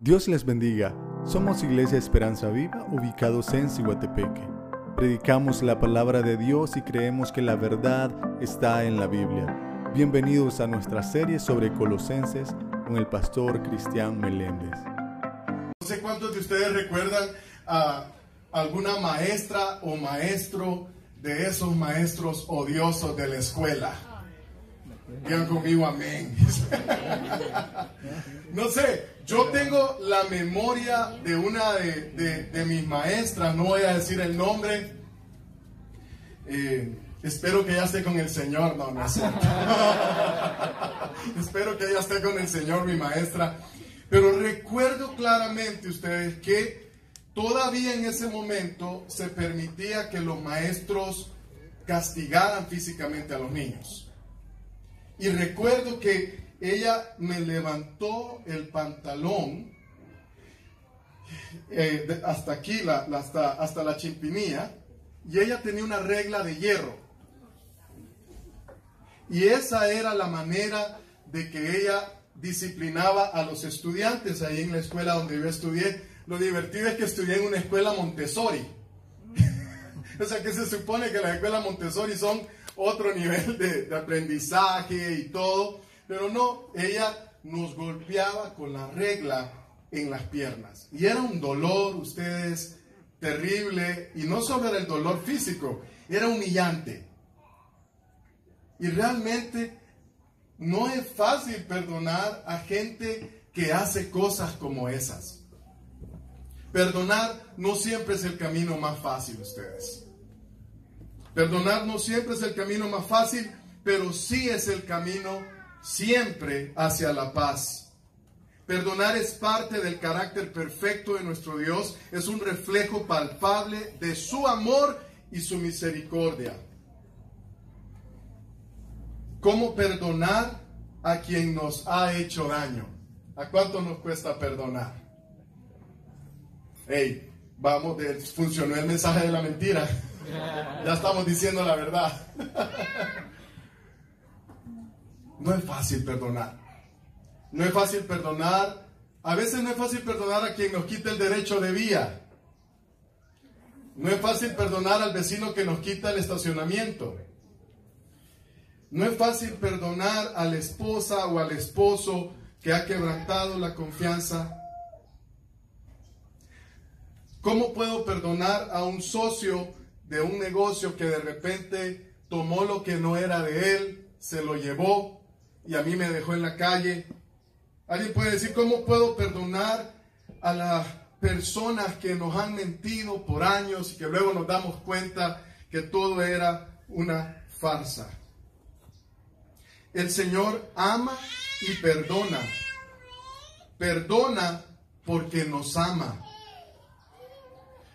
Dios 0.00 0.28
les 0.28 0.44
bendiga. 0.44 0.94
Somos 1.24 1.62
Iglesia 1.62 1.96
Esperanza 1.96 2.50
Viva, 2.50 2.86
ubicados 2.90 3.54
en 3.54 3.70
Cihuatepeque. 3.70 4.42
Predicamos 4.96 5.62
la 5.62 5.78
palabra 5.80 6.20
de 6.20 6.36
Dios 6.36 6.76
y 6.76 6.82
creemos 6.82 7.32
que 7.32 7.40
la 7.40 7.56
verdad 7.56 8.10
está 8.40 8.84
en 8.84 8.98
la 8.98 9.06
Biblia. 9.06 9.46
Bienvenidos 9.94 10.60
a 10.60 10.66
nuestra 10.66 11.02
serie 11.02 11.38
sobre 11.38 11.72
Colosenses 11.72 12.54
con 12.84 12.96
el 12.96 13.06
pastor 13.06 13.62
Cristian 13.62 14.20
Meléndez. 14.20 14.78
No 15.80 15.86
sé 15.86 16.00
cuántos 16.00 16.34
de 16.34 16.40
ustedes 16.40 16.72
recuerdan 16.72 17.28
a 17.66 18.06
alguna 18.52 18.98
maestra 18.98 19.78
o 19.82 19.96
maestro 19.96 20.88
de 21.22 21.46
esos 21.46 21.74
maestros 21.74 22.44
odiosos 22.48 23.16
de 23.16 23.28
la 23.28 23.36
escuela. 23.36 23.94
Digan 25.22 25.46
conmigo 25.46 25.86
amén. 25.86 26.36
no 28.52 28.68
sé, 28.68 29.13
yo 29.26 29.50
tengo 29.50 29.98
la 30.02 30.24
memoria 30.24 31.18
de 31.22 31.36
una 31.36 31.72
de, 31.72 32.64
mis 32.66 32.84
maestras, 32.86 33.54
no 33.54 33.64
voy 33.64 33.82
a 33.82 33.92
decir 33.94 34.20
el 34.20 34.36
nombre. 34.36 34.92
Eh, 36.46 36.94
espero 37.22 37.64
que 37.64 37.72
ella 37.72 37.84
esté 37.84 38.04
con 38.04 38.20
el 38.20 38.28
Señor, 38.28 38.76
no, 38.76 38.90
no 38.90 39.06
espero 41.40 41.78
que 41.78 41.84
ella 41.84 42.00
esté 42.00 42.20
con 42.20 42.38
el 42.38 42.48
Señor, 42.48 42.84
mi 42.84 42.96
maestra. 42.96 43.56
Pero 44.10 44.38
recuerdo 44.38 45.16
claramente 45.16 45.88
ustedes 45.88 46.38
que 46.40 46.92
todavía 47.32 47.94
en 47.94 48.04
ese 48.04 48.26
momento 48.28 49.06
se 49.08 49.28
permitía 49.28 50.10
que 50.10 50.20
los 50.20 50.42
maestros 50.42 51.30
castigaran 51.86 52.66
físicamente 52.66 53.34
a 53.34 53.38
los 53.38 53.50
niños. 53.50 54.10
Y 55.18 55.30
recuerdo 55.30 55.98
que 55.98 56.43
ella 56.70 57.14
me 57.18 57.40
levantó 57.40 58.42
el 58.46 58.68
pantalón 58.68 59.72
eh, 61.70 62.20
hasta 62.24 62.52
aquí, 62.52 62.80
hasta, 62.88 63.52
hasta 63.52 63.84
la 63.84 63.96
chimpinía, 63.96 64.74
y 65.28 65.38
ella 65.38 65.60
tenía 65.62 65.84
una 65.84 65.98
regla 65.98 66.42
de 66.42 66.56
hierro. 66.56 66.96
Y 69.28 69.44
esa 69.44 69.90
era 69.90 70.14
la 70.14 70.26
manera 70.26 70.98
de 71.32 71.50
que 71.50 71.80
ella 71.80 72.12
disciplinaba 72.34 73.26
a 73.28 73.44
los 73.44 73.64
estudiantes 73.64 74.42
ahí 74.42 74.62
en 74.62 74.72
la 74.72 74.78
escuela 74.78 75.14
donde 75.14 75.38
yo 75.38 75.48
estudié. 75.48 76.02
Lo 76.26 76.38
divertido 76.38 76.88
es 76.88 76.94
que 76.94 77.04
estudié 77.04 77.36
en 77.36 77.46
una 77.46 77.58
escuela 77.58 77.92
Montessori. 77.92 78.66
o 80.20 80.24
sea 80.24 80.42
que 80.42 80.52
se 80.52 80.66
supone 80.66 81.10
que 81.10 81.20
las 81.20 81.34
escuelas 81.34 81.64
Montessori 81.64 82.16
son 82.16 82.42
otro 82.76 83.14
nivel 83.14 83.58
de, 83.58 83.94
aprendizaje 83.94 85.12
y 85.20 85.28
todo, 85.28 85.80
pero 86.06 86.28
no, 86.28 86.70
ella 86.74 87.32
nos 87.42 87.74
golpeaba 87.74 88.54
con 88.54 88.72
la 88.72 88.90
regla 88.90 89.52
en 89.90 90.10
las 90.10 90.22
piernas. 90.24 90.88
Y 90.92 91.06
era 91.06 91.20
un 91.20 91.40
dolor, 91.40 91.96
ustedes, 91.96 92.78
terrible, 93.20 94.10
y 94.14 94.24
no 94.24 94.42
solo 94.42 94.68
era 94.68 94.78
el 94.78 94.86
dolor 94.86 95.22
físico, 95.24 95.82
era 96.08 96.28
humillante. 96.28 97.06
Y 98.78 98.88
realmente 98.88 99.78
no 100.58 100.88
es 100.88 101.06
fácil 101.08 101.64
perdonar 101.64 102.44
a 102.46 102.58
gente 102.58 103.48
que 103.52 103.72
hace 103.72 104.10
cosas 104.10 104.52
como 104.54 104.88
esas. 104.88 105.40
Perdonar 106.72 107.40
no 107.56 107.76
siempre 107.76 108.16
es 108.16 108.24
el 108.24 108.36
camino 108.36 108.76
más 108.76 108.98
fácil, 108.98 109.40
ustedes. 109.40 110.04
Perdonar 111.34 111.86
no 111.86 111.98
siempre 111.98 112.34
es 112.34 112.42
el 112.42 112.54
camino 112.54 112.88
más 112.88 113.06
fácil, 113.06 113.50
pero 113.84 114.12
sí 114.12 114.48
es 114.48 114.68
el 114.68 114.84
camino 114.84 115.53
siempre 115.84 116.72
hacia 116.76 117.12
la 117.12 117.32
paz. 117.32 117.92
Perdonar 118.66 119.16
es 119.16 119.32
parte 119.32 119.80
del 119.80 120.00
carácter 120.00 120.50
perfecto 120.50 121.14
de 121.14 121.22
nuestro 121.22 121.58
Dios, 121.58 121.98
es 122.10 122.26
un 122.26 122.40
reflejo 122.40 123.06
palpable 123.06 123.94
de 124.00 124.16
su 124.16 124.48
amor 124.48 124.98
y 125.30 125.40
su 125.40 125.58
misericordia. 125.58 126.56
¿Cómo 129.40 129.74
perdonar 129.74 130.58
a 131.02 131.18
quien 131.18 131.54
nos 131.54 131.86
ha 131.86 132.14
hecho 132.14 132.48
daño? 132.48 132.86
¿A 133.36 133.50
cuánto 133.50 133.82
nos 133.82 133.98
cuesta 133.98 134.38
perdonar? 134.38 134.94
Hey, 136.88 137.30
vamos, 137.58 138.02
funcionó 138.34 138.74
el 138.76 138.86
mensaje 138.86 139.26
de 139.26 139.32
la 139.32 139.42
mentira. 139.42 139.86
Ya 140.86 140.94
estamos 140.94 141.26
diciendo 141.26 141.62
la 141.62 141.76
verdad. 141.76 142.26
No 145.44 145.54
es 145.54 145.62
fácil 145.62 146.02
perdonar. 146.04 146.56
No 147.52 147.64
es 147.64 147.72
fácil 147.72 148.00
perdonar. 148.00 148.88
A 149.22 149.34
veces 149.34 149.62
no 149.62 149.70
es 149.70 149.76
fácil 149.76 150.00
perdonar 150.00 150.42
a 150.42 150.54
quien 150.54 150.72
nos 150.72 150.86
quita 150.86 151.10
el 151.10 151.18
derecho 151.18 151.60
de 151.60 151.70
vía. 151.70 152.22
No 153.94 154.08
es 154.08 154.18
fácil 154.22 154.54
perdonar 154.54 155.02
al 155.02 155.12
vecino 155.12 155.52
que 155.52 155.66
nos 155.66 155.80
quita 155.80 156.12
el 156.12 156.18
estacionamiento. 156.18 157.18
No 158.90 159.04
es 159.04 159.18
fácil 159.18 159.52
perdonar 159.52 160.32
a 160.34 160.46
la 160.46 160.56
esposa 160.56 161.26
o 161.26 161.38
al 161.38 161.52
esposo 161.52 162.32
que 162.62 162.72
ha 162.72 162.86
quebrantado 162.86 163.58
la 163.58 163.74
confianza. 163.74 164.56
¿Cómo 167.42 167.74
puedo 167.74 168.06
perdonar 168.06 168.70
a 168.72 168.84
un 168.84 169.02
socio 169.02 169.74
de 170.04 170.22
un 170.22 170.38
negocio 170.38 170.96
que 170.96 171.04
de 171.04 171.18
repente 171.18 172.14
tomó 172.30 172.64
lo 172.64 172.82
que 172.82 172.94
no 172.94 173.18
era 173.18 173.42
de 173.42 173.76
él, 173.76 174.08
se 174.18 174.42
lo 174.42 174.56
llevó 174.56 175.23
y 175.66 175.74
a 175.74 175.82
mí 175.82 175.96
me 175.96 176.08
dejó 176.08 176.34
en 176.34 176.42
la 176.42 176.56
calle. 176.56 177.06
Alguien 177.86 178.12
puede 178.12 178.32
decir, 178.32 178.52
¿cómo 178.52 178.84
puedo 178.84 179.16
perdonar 179.16 179.92
a 180.40 180.52
las 180.52 180.86
personas 181.20 181.96
que 181.96 182.14
nos 182.14 182.36
han 182.36 182.54
mentido 182.54 183.24
por 183.24 183.42
años 183.42 183.92
y 183.92 183.96
que 183.96 184.06
luego 184.06 184.32
nos 184.32 184.46
damos 184.46 184.76
cuenta 184.82 185.42
que 185.70 185.82
todo 185.82 186.22
era 186.22 186.80
una 186.88 187.44
farsa? 187.58 188.10
El 189.92 190.10
Señor 190.10 190.70
ama 190.74 191.16
y 191.60 191.74
perdona. 191.74 192.40
Perdona 193.78 194.62
porque 195.04 195.44
nos 195.44 195.76
ama. 195.76 196.20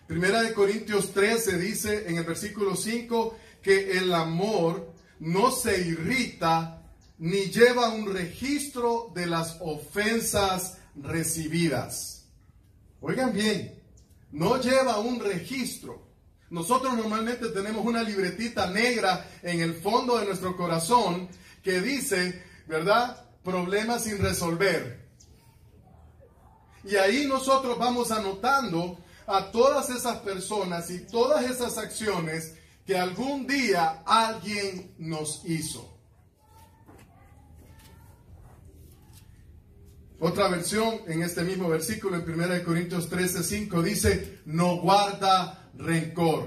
Primera 0.06 0.42
de 0.42 0.52
Corintios 0.52 1.12
13 1.12 1.58
dice 1.58 2.08
en 2.08 2.16
el 2.16 2.24
versículo 2.24 2.74
5 2.74 3.36
que 3.62 3.98
el 3.98 4.12
amor 4.12 4.92
no 5.20 5.52
se 5.52 5.86
irrita 5.86 6.79
ni 7.20 7.50
lleva 7.50 7.90
un 7.90 8.10
registro 8.14 9.12
de 9.14 9.26
las 9.26 9.58
ofensas 9.60 10.78
recibidas. 10.96 12.24
Oigan 13.02 13.34
bien, 13.34 13.78
no 14.32 14.58
lleva 14.58 14.98
un 15.00 15.20
registro. 15.20 16.08
Nosotros 16.48 16.96
normalmente 16.96 17.48
tenemos 17.48 17.84
una 17.84 18.02
libretita 18.02 18.70
negra 18.70 19.28
en 19.42 19.60
el 19.60 19.74
fondo 19.74 20.18
de 20.18 20.24
nuestro 20.24 20.56
corazón 20.56 21.28
que 21.62 21.82
dice, 21.82 22.42
¿verdad? 22.66 23.22
Problemas 23.44 24.04
sin 24.04 24.18
resolver. 24.18 25.06
Y 26.84 26.96
ahí 26.96 27.26
nosotros 27.26 27.78
vamos 27.78 28.10
anotando 28.12 28.98
a 29.26 29.50
todas 29.50 29.90
esas 29.90 30.20
personas 30.20 30.90
y 30.90 31.00
todas 31.00 31.44
esas 31.44 31.76
acciones 31.76 32.54
que 32.86 32.96
algún 32.96 33.46
día 33.46 34.02
alguien 34.06 34.94
nos 34.96 35.42
hizo. 35.44 35.99
Otra 40.22 40.48
versión 40.48 41.00
en 41.06 41.22
este 41.22 41.42
mismo 41.42 41.66
versículo, 41.70 42.16
en 42.16 42.30
1 42.30 42.62
Corintios 42.64 43.08
13, 43.08 43.42
5, 43.42 43.82
dice, 43.82 44.40
no 44.44 44.76
guarda 44.76 45.70
rencor, 45.74 46.46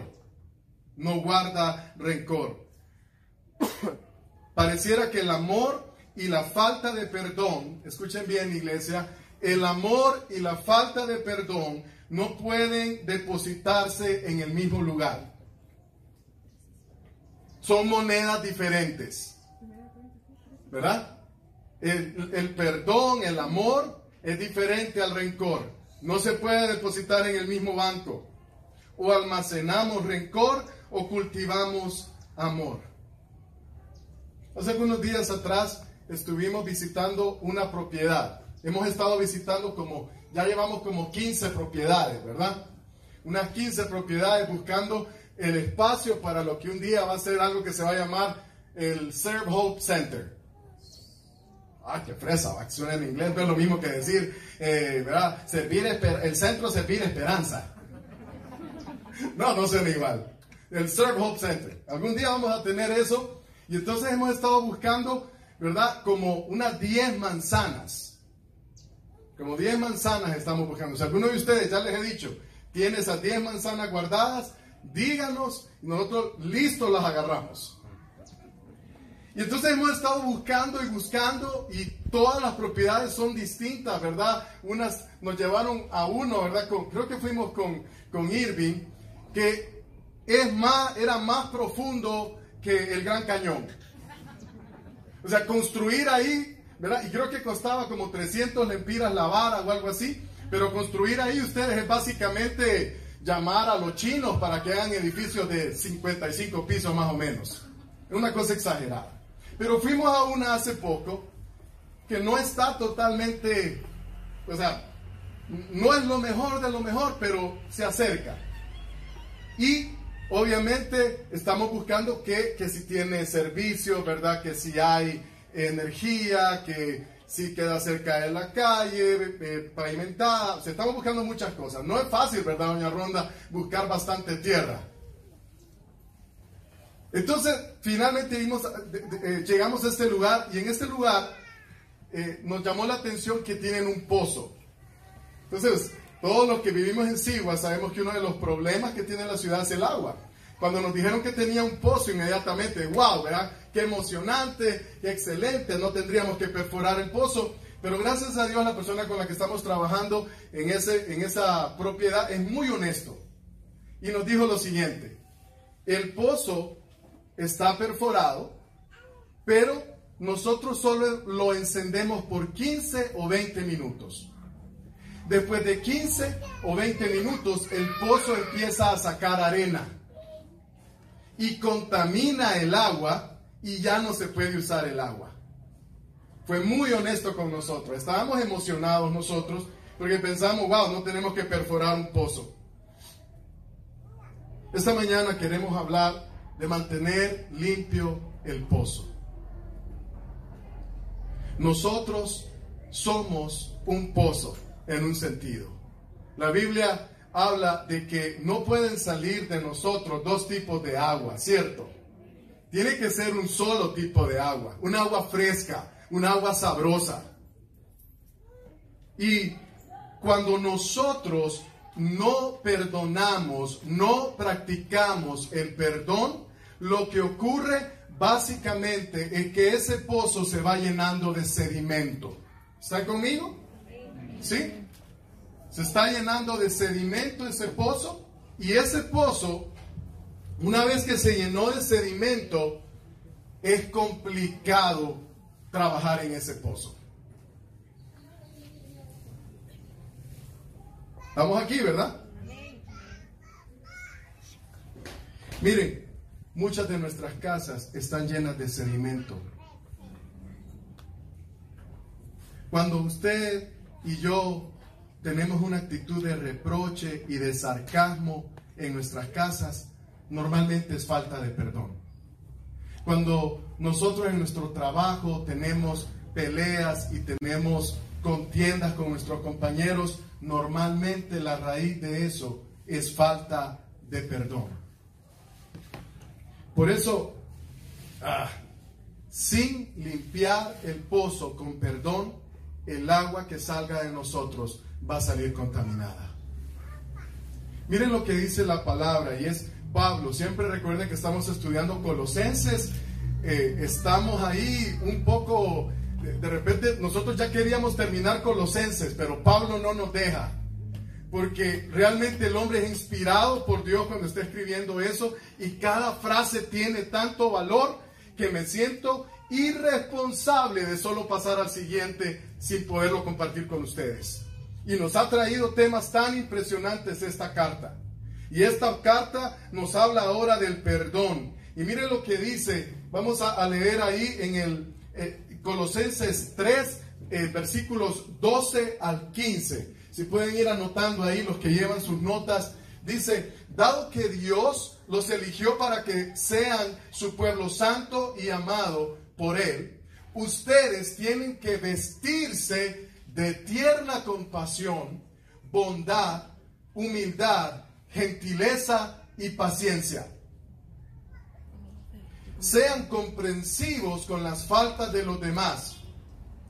no 0.95 1.21
guarda 1.21 1.95
rencor. 1.97 2.67
Pareciera 4.53 5.09
que 5.09 5.21
el 5.21 5.31
amor 5.31 5.91
y 6.15 6.27
la 6.27 6.43
falta 6.43 6.93
de 6.93 7.07
perdón, 7.07 7.81
escuchen 7.83 8.27
bien 8.27 8.55
iglesia, 8.55 9.07
el 9.41 9.65
amor 9.65 10.27
y 10.29 10.39
la 10.39 10.55
falta 10.55 11.07
de 11.07 11.17
perdón 11.17 11.83
no 12.09 12.37
pueden 12.37 13.03
depositarse 13.07 14.29
en 14.29 14.41
el 14.41 14.53
mismo 14.53 14.83
lugar. 14.83 15.33
Son 17.59 17.89
monedas 17.89 18.43
diferentes. 18.43 19.35
¿Verdad? 20.69 21.12
El, 21.83 22.55
perdón, 22.55 23.23
el 23.23 23.37
amor 23.37 24.01
es 24.23 24.39
diferente 24.39 25.01
al 25.01 25.13
rencor. 25.13 25.69
No 26.01 26.17
se 26.17 26.31
puede 26.33 26.73
depositar 26.73 27.27
en 27.27 27.35
el 27.35 27.47
mismo 27.47 27.75
banco. 27.75 28.25
O 28.95 29.11
almacenamos 29.11 30.05
rencor 30.05 30.63
o 30.89 31.09
cultivamos 31.09 32.09
amor. 32.37 32.79
Hace 34.55 34.71
algunos 34.71 35.01
días 35.01 35.29
atrás 35.29 35.83
estuvimos 36.07 36.63
visitando 36.63 37.39
una 37.41 37.69
propiedad. 37.69 38.41
Hemos 38.63 38.87
estado 38.87 39.17
visitando 39.17 39.75
como 39.75 40.09
ya 40.31 40.45
llevamos 40.45 40.83
como 40.83 41.11
15 41.11 41.49
propiedades, 41.49 42.23
¿verdad? 42.23 42.65
Unas 43.25 43.49
15 43.49 43.85
propiedades 43.85 44.47
buscando 44.47 45.09
el 45.37 45.57
espacio 45.57 46.21
para 46.21 46.45
lo 46.45 46.59
que 46.59 46.69
un 46.69 46.79
día 46.79 47.03
va 47.03 47.15
a 47.15 47.19
ser 47.19 47.41
algo 47.41 47.61
que 47.61 47.73
se 47.73 47.83
va 47.83 47.89
a 47.89 47.97
llamar 47.97 48.45
el 48.73 49.11
Serve 49.11 49.47
Hope 49.47 49.81
Center. 49.81 50.42
Ah, 51.85 52.01
qué 52.05 52.13
fresa, 52.13 52.59
acción 52.61 52.91
en 52.91 53.03
inglés, 53.03 53.31
pero 53.33 53.43
es 53.43 53.49
lo 53.49 53.55
mismo 53.57 53.79
que 53.79 53.87
decir, 53.87 54.35
eh, 54.59 55.03
¿verdad? 55.05 55.45
Servir, 55.45 55.85
el 55.85 56.35
centro 56.35 56.71
servir 56.71 57.01
esperanza. 57.03 57.73
No, 59.35 59.55
no 59.55 59.67
suena 59.67 59.89
igual. 59.89 60.33
El 60.71 60.89
Serve 60.89 61.21
Hope 61.21 61.39
Center. 61.39 61.83
Algún 61.87 62.15
día 62.15 62.29
vamos 62.29 62.51
a 62.51 62.63
tener 62.63 62.91
eso. 62.91 63.43
Y 63.67 63.75
entonces 63.75 64.11
hemos 64.11 64.31
estado 64.31 64.61
buscando, 64.61 65.31
¿verdad? 65.59 66.01
Como 66.03 66.45
unas 66.45 66.79
10 66.79 67.19
manzanas. 67.19 68.19
Como 69.37 69.57
10 69.57 69.79
manzanas 69.79 70.35
estamos 70.37 70.67
buscando. 70.67 70.95
Si 70.95 71.03
alguno 71.03 71.27
de 71.27 71.37
ustedes, 71.37 71.69
ya 71.69 71.79
les 71.79 71.95
he 71.95 72.03
dicho, 72.03 72.35
tiene 72.71 72.99
esas 72.99 73.21
10 73.21 73.41
manzanas 73.41 73.91
guardadas, 73.91 74.53
díganos 74.83 75.69
y 75.81 75.87
nosotros 75.87 76.39
listos 76.39 76.89
las 76.89 77.03
agarramos. 77.03 77.79
Y 79.35 79.41
entonces 79.41 79.71
hemos 79.71 79.91
estado 79.91 80.21
buscando 80.21 80.83
y 80.83 80.89
buscando 80.89 81.67
y 81.71 81.85
todas 82.11 82.39
las 82.41 82.53
propiedades 82.53 83.13
son 83.13 83.33
distintas, 83.33 83.99
¿verdad? 83.99 84.47
Unas 84.61 85.07
nos 85.21 85.35
llevaron 85.37 85.87
a 85.91 86.05
uno, 86.05 86.43
¿verdad? 86.43 86.67
creo 86.67 87.07
que 87.07 87.17
fuimos 87.17 87.51
con, 87.51 87.83
con 88.11 88.31
Irving, 88.31 88.81
que 89.33 89.83
es 90.27 90.53
más, 90.53 90.95
era 90.97 91.17
más 91.17 91.47
profundo 91.47 92.39
que 92.61 92.93
el 92.93 93.03
Gran 93.03 93.23
Cañón. 93.23 93.65
O 95.23 95.27
sea, 95.27 95.47
construir 95.47 96.07
ahí, 96.09 96.55
¿verdad? 96.77 97.03
Y 97.03 97.09
creo 97.09 97.29
que 97.29 97.41
costaba 97.41 97.87
como 97.87 98.11
300 98.11 98.67
lempiras 98.67 99.13
la 99.13 99.25
vara 99.25 99.61
o 99.61 99.71
algo 99.71 99.89
así, 99.89 100.21
pero 100.51 100.71
construir 100.71 101.19
ahí 101.19 101.41
ustedes 101.41 101.75
es 101.75 101.87
básicamente 101.87 103.01
llamar 103.23 103.67
a 103.69 103.77
los 103.77 103.95
chinos 103.95 104.37
para 104.37 104.61
que 104.61 104.73
hagan 104.73 104.93
edificios 104.93 105.49
de 105.49 105.73
55 105.73 106.67
pisos 106.67 106.93
más 106.93 107.11
o 107.11 107.17
menos. 107.17 107.65
Es 108.09 108.15
una 108.15 108.31
cosa 108.31 108.53
exagerada. 108.53 109.12
Pero 109.57 109.79
fuimos 109.79 110.07
a 110.07 110.23
una 110.23 110.55
hace 110.55 110.73
poco 110.73 111.25
que 112.07 112.19
no 112.19 112.37
está 112.37 112.77
totalmente, 112.77 113.81
o 114.47 114.55
sea, 114.55 114.83
no 115.71 115.93
es 115.93 116.05
lo 116.05 116.17
mejor 116.17 116.61
de 116.61 116.71
lo 116.71 116.79
mejor, 116.79 117.17
pero 117.19 117.57
se 117.69 117.83
acerca. 117.83 118.37
Y 119.57 119.91
obviamente 120.29 121.27
estamos 121.31 121.71
buscando 121.71 122.23
que, 122.23 122.55
que 122.57 122.69
si 122.69 122.81
tiene 122.81 123.25
servicio, 123.25 124.03
¿verdad? 124.03 124.41
Que 124.41 124.55
si 124.55 124.79
hay 124.79 125.23
energía, 125.53 126.63
que 126.65 127.05
si 127.27 127.53
queda 127.53 127.79
cerca 127.79 128.19
de 128.19 128.31
la 128.31 128.51
calle, 128.51 129.37
eh, 129.41 129.71
pavimentada. 129.75 130.55
O 130.55 130.67
estamos 130.67 130.95
buscando 130.95 131.23
muchas 131.23 131.53
cosas. 131.53 131.83
No 131.83 131.99
es 131.99 132.07
fácil, 132.07 132.43
¿verdad, 132.43 132.67
doña 132.67 132.89
Ronda? 132.89 133.31
Buscar 133.49 133.87
bastante 133.87 134.35
tierra. 134.37 134.79
Entonces, 137.13 137.55
finalmente 137.81 138.41
eh, 138.41 139.43
llegamos 139.45 139.85
a 139.85 139.89
este 139.89 140.09
lugar 140.09 140.49
y 140.51 140.57
en 140.57 140.67
este 140.67 140.87
lugar 140.87 141.31
eh, 142.11 142.41
nos 142.43 142.63
llamó 142.63 142.85
la 142.87 142.95
atención 142.95 143.43
que 143.43 143.55
tienen 143.55 143.87
un 143.87 144.07
pozo. 144.07 144.55
Entonces, 145.43 145.91
todos 146.21 146.47
los 146.47 146.61
que 146.61 146.71
vivimos 146.71 147.07
en 147.07 147.17
Sigua 147.19 147.55
sabemos 147.55 147.93
que 147.93 148.01
uno 148.01 148.11
de 148.11 148.19
los 148.19 148.33
problemas 148.35 148.93
que 148.93 149.03
tiene 149.03 149.25
la 149.25 149.37
ciudad 149.37 149.61
es 149.61 149.71
el 149.71 149.83
agua. 149.83 150.17
Cuando 150.59 150.81
nos 150.81 150.93
dijeron 150.93 151.21
que 151.21 151.33
tenía 151.33 151.63
un 151.63 151.77
pozo 151.77 152.09
inmediatamente, 152.09 152.87
wow, 152.87 153.23
¿verdad? 153.23 153.51
Qué 153.71 153.81
emocionante, 153.81 154.97
qué 155.01 155.11
excelente, 155.11 155.77
no 155.77 155.89
tendríamos 155.89 156.37
que 156.37 156.47
perforar 156.47 156.99
el 156.99 157.11
pozo. 157.11 157.55
Pero 157.81 157.99
gracias 157.99 158.37
a 158.37 158.47
Dios 158.47 158.63
la 158.63 158.75
persona 158.75 159.07
con 159.07 159.17
la 159.17 159.27
que 159.27 159.33
estamos 159.33 159.61
trabajando 159.61 160.27
en, 160.51 160.69
ese, 160.69 161.13
en 161.13 161.21
esa 161.21 161.77
propiedad 161.77 162.31
es 162.31 162.39
muy 162.39 162.69
honesto. 162.69 163.19
Y 164.01 164.07
nos 164.07 164.25
dijo 164.25 164.47
lo 164.47 164.57
siguiente, 164.57 165.19
el 165.85 166.13
pozo 166.13 166.82
está 167.37 167.77
perforado, 167.77 168.53
pero 169.45 169.81
nosotros 170.19 170.79
solo 170.79 171.21
lo 171.25 171.53
encendemos 171.53 172.25
por 172.25 172.53
15 172.53 173.13
o 173.15 173.27
20 173.27 173.61
minutos. 173.61 174.29
Después 175.27 175.63
de 175.63 175.81
15 175.81 176.41
o 176.63 176.75
20 176.75 177.09
minutos, 177.09 177.71
el 177.71 177.87
pozo 177.99 178.35
empieza 178.35 178.91
a 178.91 178.97
sacar 178.97 179.41
arena 179.41 179.87
y 181.37 181.59
contamina 181.59 182.57
el 182.57 182.75
agua 182.75 183.39
y 183.61 183.79
ya 183.79 183.99
no 183.99 184.13
se 184.13 184.27
puede 184.27 184.57
usar 184.57 184.87
el 184.87 184.99
agua. 184.99 185.31
Fue 186.45 186.59
muy 186.59 186.91
honesto 186.91 187.35
con 187.35 187.51
nosotros. 187.51 187.97
Estábamos 187.97 188.41
emocionados 188.41 189.11
nosotros 189.11 189.63
porque 189.97 190.19
pensamos, 190.19 190.67
wow, 190.67 190.91
no 190.91 191.03
tenemos 191.03 191.33
que 191.33 191.45
perforar 191.45 191.95
un 191.95 192.11
pozo. 192.11 192.53
Esta 194.73 194.93
mañana 194.93 195.37
queremos 195.37 195.77
hablar 195.77 196.32
de 196.57 196.67
mantener 196.67 197.47
limpio 197.51 198.19
el 198.45 198.63
pozo. 198.63 199.09
Nosotros 201.57 202.49
somos 202.89 203.77
un 203.85 204.13
pozo 204.13 204.57
en 204.87 205.03
un 205.03 205.15
sentido. 205.15 205.69
La 206.37 206.51
Biblia 206.51 207.09
habla 207.31 207.85
de 207.87 208.07
que 208.07 208.39
no 208.43 208.63
pueden 208.63 208.97
salir 208.97 209.47
de 209.47 209.61
nosotros 209.61 210.23
dos 210.23 210.47
tipos 210.47 210.83
de 210.83 210.97
agua, 210.97 211.37
¿cierto? 211.37 211.89
Tiene 212.71 212.97
que 212.97 213.09
ser 213.09 213.35
un 213.35 213.47
solo 213.47 213.93
tipo 213.93 214.27
de 214.27 214.39
agua, 214.39 214.77
un 214.81 214.95
agua 214.95 215.23
fresca, 215.23 215.91
un 216.09 216.25
agua 216.25 216.53
sabrosa. 216.53 217.23
Y 219.17 219.55
cuando 220.19 220.57
nosotros 220.57 221.63
no 221.95 222.59
perdonamos, 222.63 223.83
no 223.83 224.35
practicamos 224.35 225.51
el 225.51 225.75
perdón, 225.75 226.43
lo 226.79 227.09
que 227.09 227.21
ocurre 227.21 228.03
básicamente 228.17 229.29
es 229.31 229.53
que 229.53 229.69
ese 229.69 229.97
pozo 229.99 230.45
se 230.45 230.61
va 230.61 230.77
llenando 230.77 231.33
de 231.33 231.45
sedimento. 231.45 232.37
¿Está 232.79 233.05
conmigo? 233.05 233.55
¿Sí? 234.41 234.73
Se 235.69 235.81
está 235.81 236.11
llenando 236.11 236.57
de 236.57 236.69
sedimento 236.69 237.47
ese 237.47 237.67
pozo 237.69 238.25
y 238.59 238.73
ese 238.73 239.03
pozo, 239.03 239.67
una 240.61 240.85
vez 240.85 241.03
que 241.03 241.17
se 241.17 241.35
llenó 241.35 241.71
de 241.71 241.81
sedimento, 241.81 242.81
es 243.61 243.85
complicado 243.89 245.17
trabajar 245.71 246.23
en 246.23 246.33
ese 246.33 246.55
pozo. 246.55 246.95
Estamos 251.33 251.63
aquí, 251.63 251.79
¿verdad? 251.79 252.15
Miren, 255.61 256.05
muchas 256.53 256.87
de 256.87 256.99
nuestras 256.99 257.33
casas 257.33 257.89
están 257.95 258.27
llenas 258.27 258.55
de 258.59 258.69
sedimento. 258.69 259.41
Cuando 262.69 262.97
usted 262.97 263.67
y 264.03 264.17
yo 264.17 264.73
tenemos 265.23 265.59
una 265.59 265.77
actitud 265.77 266.23
de 266.23 266.35
reproche 266.35 267.25
y 267.27 267.37
de 267.37 267.55
sarcasmo 267.55 268.45
en 268.77 268.93
nuestras 268.93 269.29
casas, 269.29 269.87
normalmente 270.29 270.95
es 270.95 271.07
falta 271.07 271.41
de 271.41 271.49
perdón. 271.49 271.93
Cuando 273.05 273.75
nosotros 273.79 274.27
en 274.27 274.37
nuestro 274.37 274.69
trabajo 274.69 275.41
tenemos 275.47 276.07
peleas 276.35 277.11
y 277.11 277.21
tenemos 277.21 277.97
contiendas 278.21 278.93
con 278.93 279.09
nuestros 279.09 279.41
compañeros, 279.41 280.19
normalmente 280.43 281.39
la 281.39 281.57
raíz 281.57 282.01
de 282.01 282.25
eso 282.25 282.63
es 282.85 283.13
falta 283.15 283.79
de 284.09 284.21
perdón. 284.21 284.67
Por 286.75 286.89
eso, 286.89 287.35
ah, 288.21 288.49
sin 289.29 289.93
limpiar 289.97 290.79
el 290.83 290.95
pozo 290.95 291.55
con 291.55 291.79
perdón, 291.79 292.33
el 292.85 293.09
agua 293.09 293.47
que 293.47 293.59
salga 293.59 294.03
de 294.03 294.11
nosotros 294.11 294.81
va 295.09 295.17
a 295.17 295.21
salir 295.21 295.53
contaminada. 295.53 296.31
Miren 297.87 298.11
lo 298.11 298.23
que 298.23 298.33
dice 298.33 298.65
la 298.65 298.83
palabra 298.83 299.39
y 299.39 299.45
es 299.45 299.71
Pablo. 299.91 300.33
Siempre 300.33 300.67
recuerden 300.67 301.07
que 301.07 301.13
estamos 301.13 301.47
estudiando 301.47 302.01
Colosenses. 302.01 302.91
Eh, 303.43 303.77
estamos 303.81 304.41
ahí 304.43 304.99
un 305.03 305.23
poco, 305.23 305.91
de, 306.23 306.49
repente 306.49 306.97
nosotros 306.99 307.35
ya 307.35 307.51
queríamos 307.51 307.95
terminar 307.95 308.41
Colosenses, 308.41 309.13
pero 309.15 309.43
Pablo 309.43 309.77
no 309.77 309.93
nos 309.93 310.13
deja. 310.13 310.51
Porque 311.29 311.89
realmente 311.91 312.47
el 312.47 312.55
hombre 312.55 312.83
es 312.83 312.89
inspirado 312.89 313.65
por 313.65 313.83
Dios 313.83 314.07
cuando 314.07 314.27
está 314.27 314.41
escribiendo 314.41 315.01
eso 315.01 315.35
y 315.57 315.71
cada 315.71 316.13
frase 316.13 316.61
tiene 316.61 317.03
tanto 317.03 317.51
valor 317.51 317.99
que 318.37 318.49
me 318.49 318.65
siento 318.65 319.27
irresponsable 319.49 320.85
de 320.85 320.97
solo 320.97 321.27
pasar 321.27 321.59
al 321.59 321.69
siguiente 321.69 322.41
sin 322.59 322.85
poderlo 322.85 323.23
compartir 323.23 323.67
con 323.67 323.83
ustedes. 323.83 324.45
Y 324.85 324.95
nos 324.95 325.15
ha 325.15 325.29
traído 325.29 325.69
temas 325.69 326.11
tan 326.11 326.37
impresionantes 326.37 327.21
esta 327.21 327.53
carta. 327.53 327.97
Y 328.49 328.63
esta 328.63 329.01
carta 329.01 329.57
nos 329.71 329.95
habla 329.95 330.21
ahora 330.21 330.57
del 330.57 330.81
perdón. 330.83 331.55
Y 331.75 331.81
miren 331.83 332.09
lo 332.09 332.23
que 332.23 332.37
dice, 332.37 332.93
vamos 333.09 333.41
a, 333.41 333.67
leer 333.67 334.01
ahí 334.01 334.37
en 334.39 334.55
el 334.55 334.93
eh, 335.15 335.42
Colosenses 335.63 336.53
3, 336.55 337.01
eh, 337.31 337.49
versículos 337.51 338.39
12 338.39 338.97
al 338.99 339.31
15. 339.31 339.95
Si 340.11 340.25
pueden 340.25 340.55
ir 340.55 340.67
anotando 340.67 341.23
ahí 341.23 341.41
los 341.41 341.57
que 341.57 341.69
llevan 341.69 342.01
sus 342.01 342.21
notas. 342.21 342.75
Dice, 343.03 343.53
dado 343.69 344.09
que 344.09 344.29
Dios 344.29 344.99
los 345.07 345.29
eligió 345.29 345.77
para 345.77 346.03
que 346.03 346.35
sean 346.37 346.97
su 347.11 347.35
pueblo 347.35 347.69
santo 347.69 348.35
y 348.39 348.49
amado 348.49 349.17
por 349.35 349.59
Él, 349.59 349.99
ustedes 350.33 351.15
tienen 351.17 351.57
que 351.57 351.77
vestirse 351.77 353.09
de 353.27 353.53
tierna 353.55 354.23
compasión, 354.23 355.23
bondad, 355.71 356.43
humildad, 356.93 357.85
gentileza 358.09 359.23
y 359.37 359.49
paciencia. 359.49 360.27
Sean 362.63 363.07
comprensivos 363.07 364.25
con 364.25 364.41
las 364.41 364.65
faltas 364.65 365.11
de 365.11 365.25
los 365.25 365.41
demás. 365.41 365.97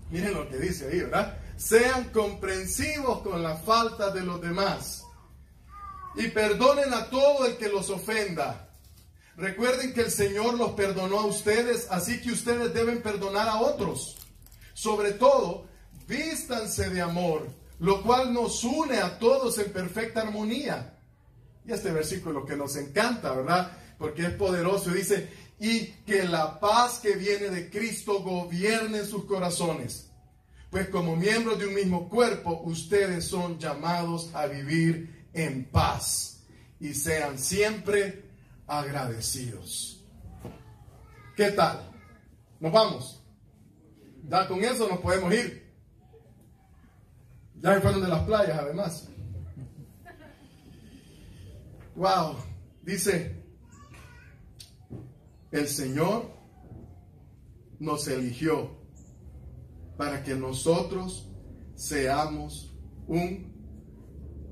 Miren 0.09 0.33
lo 0.33 0.49
que 0.49 0.57
dice 0.57 0.87
ahí, 0.87 1.01
¿verdad? 1.01 1.37
Sean 1.55 2.05
comprensivos 2.05 3.19
con 3.19 3.43
las 3.43 3.61
faltas 3.61 4.11
de 4.11 4.21
los 4.21 4.41
demás. 4.41 5.03
Y 6.15 6.29
perdonen 6.29 6.91
a 6.95 7.11
todo 7.11 7.45
el 7.45 7.57
que 7.57 7.69
los 7.69 7.91
ofenda. 7.91 8.71
Recuerden 9.37 9.93
que 9.93 10.01
el 10.01 10.09
Señor 10.09 10.55
los 10.55 10.71
perdonó 10.71 11.19
a 11.19 11.25
ustedes, 11.27 11.85
así 11.91 12.21
que 12.21 12.31
ustedes 12.31 12.73
deben 12.73 13.03
perdonar 13.03 13.47
a 13.47 13.61
otros. 13.61 14.17
Sobre 14.73 15.11
todo, 15.11 15.67
vístanse 16.07 16.89
de 16.89 17.03
amor, 17.03 17.47
lo 17.77 18.01
cual 18.01 18.33
nos 18.33 18.63
une 18.63 18.97
a 18.97 19.19
todos 19.19 19.59
en 19.59 19.71
perfecta 19.71 20.21
armonía. 20.21 20.97
Y 21.67 21.71
este 21.71 21.91
versículo 21.91 22.47
que 22.47 22.55
nos 22.55 22.77
encanta, 22.77 23.31
¿verdad? 23.33 23.77
Porque 23.99 24.23
es 24.23 24.31
poderoso 24.31 24.89
dice, 24.89 25.42
y 25.59 25.87
que 26.05 26.23
la 26.23 26.59
paz 26.59 26.99
que 26.99 27.15
viene 27.15 27.49
de 27.49 27.69
Cristo 27.69 28.21
gobierne 28.21 29.03
sus 29.05 29.25
corazones. 29.25 30.09
Pues 30.69 30.89
como 30.89 31.15
miembros 31.15 31.59
de 31.59 31.67
un 31.67 31.75
mismo 31.75 32.09
cuerpo, 32.09 32.61
ustedes 32.63 33.25
son 33.25 33.59
llamados 33.59 34.33
a 34.33 34.47
vivir 34.47 35.27
en 35.33 35.65
paz 35.65 36.43
y 36.79 36.93
sean 36.93 37.37
siempre 37.37 38.25
agradecidos. 38.67 40.03
¿Qué 41.35 41.51
tal? 41.51 41.91
Nos 42.59 42.71
vamos. 42.71 43.23
Ya 44.27 44.47
con 44.47 44.63
eso 44.63 44.87
nos 44.87 44.99
podemos 44.99 45.33
ir. 45.33 45.63
Ya 47.61 47.79
fueron 47.79 48.01
de 48.01 48.07
las 48.07 48.23
playas, 48.23 48.57
además. 48.59 49.07
Wow. 51.95 52.37
Dice, 52.81 53.42
el 55.53 55.67
Señor 55.67 56.31
nos 57.79 58.07
eligió 58.07 58.71
para 59.95 60.23
que 60.23 60.33
nosotros 60.35 61.29
seamos 61.75 62.75
un 63.07 63.53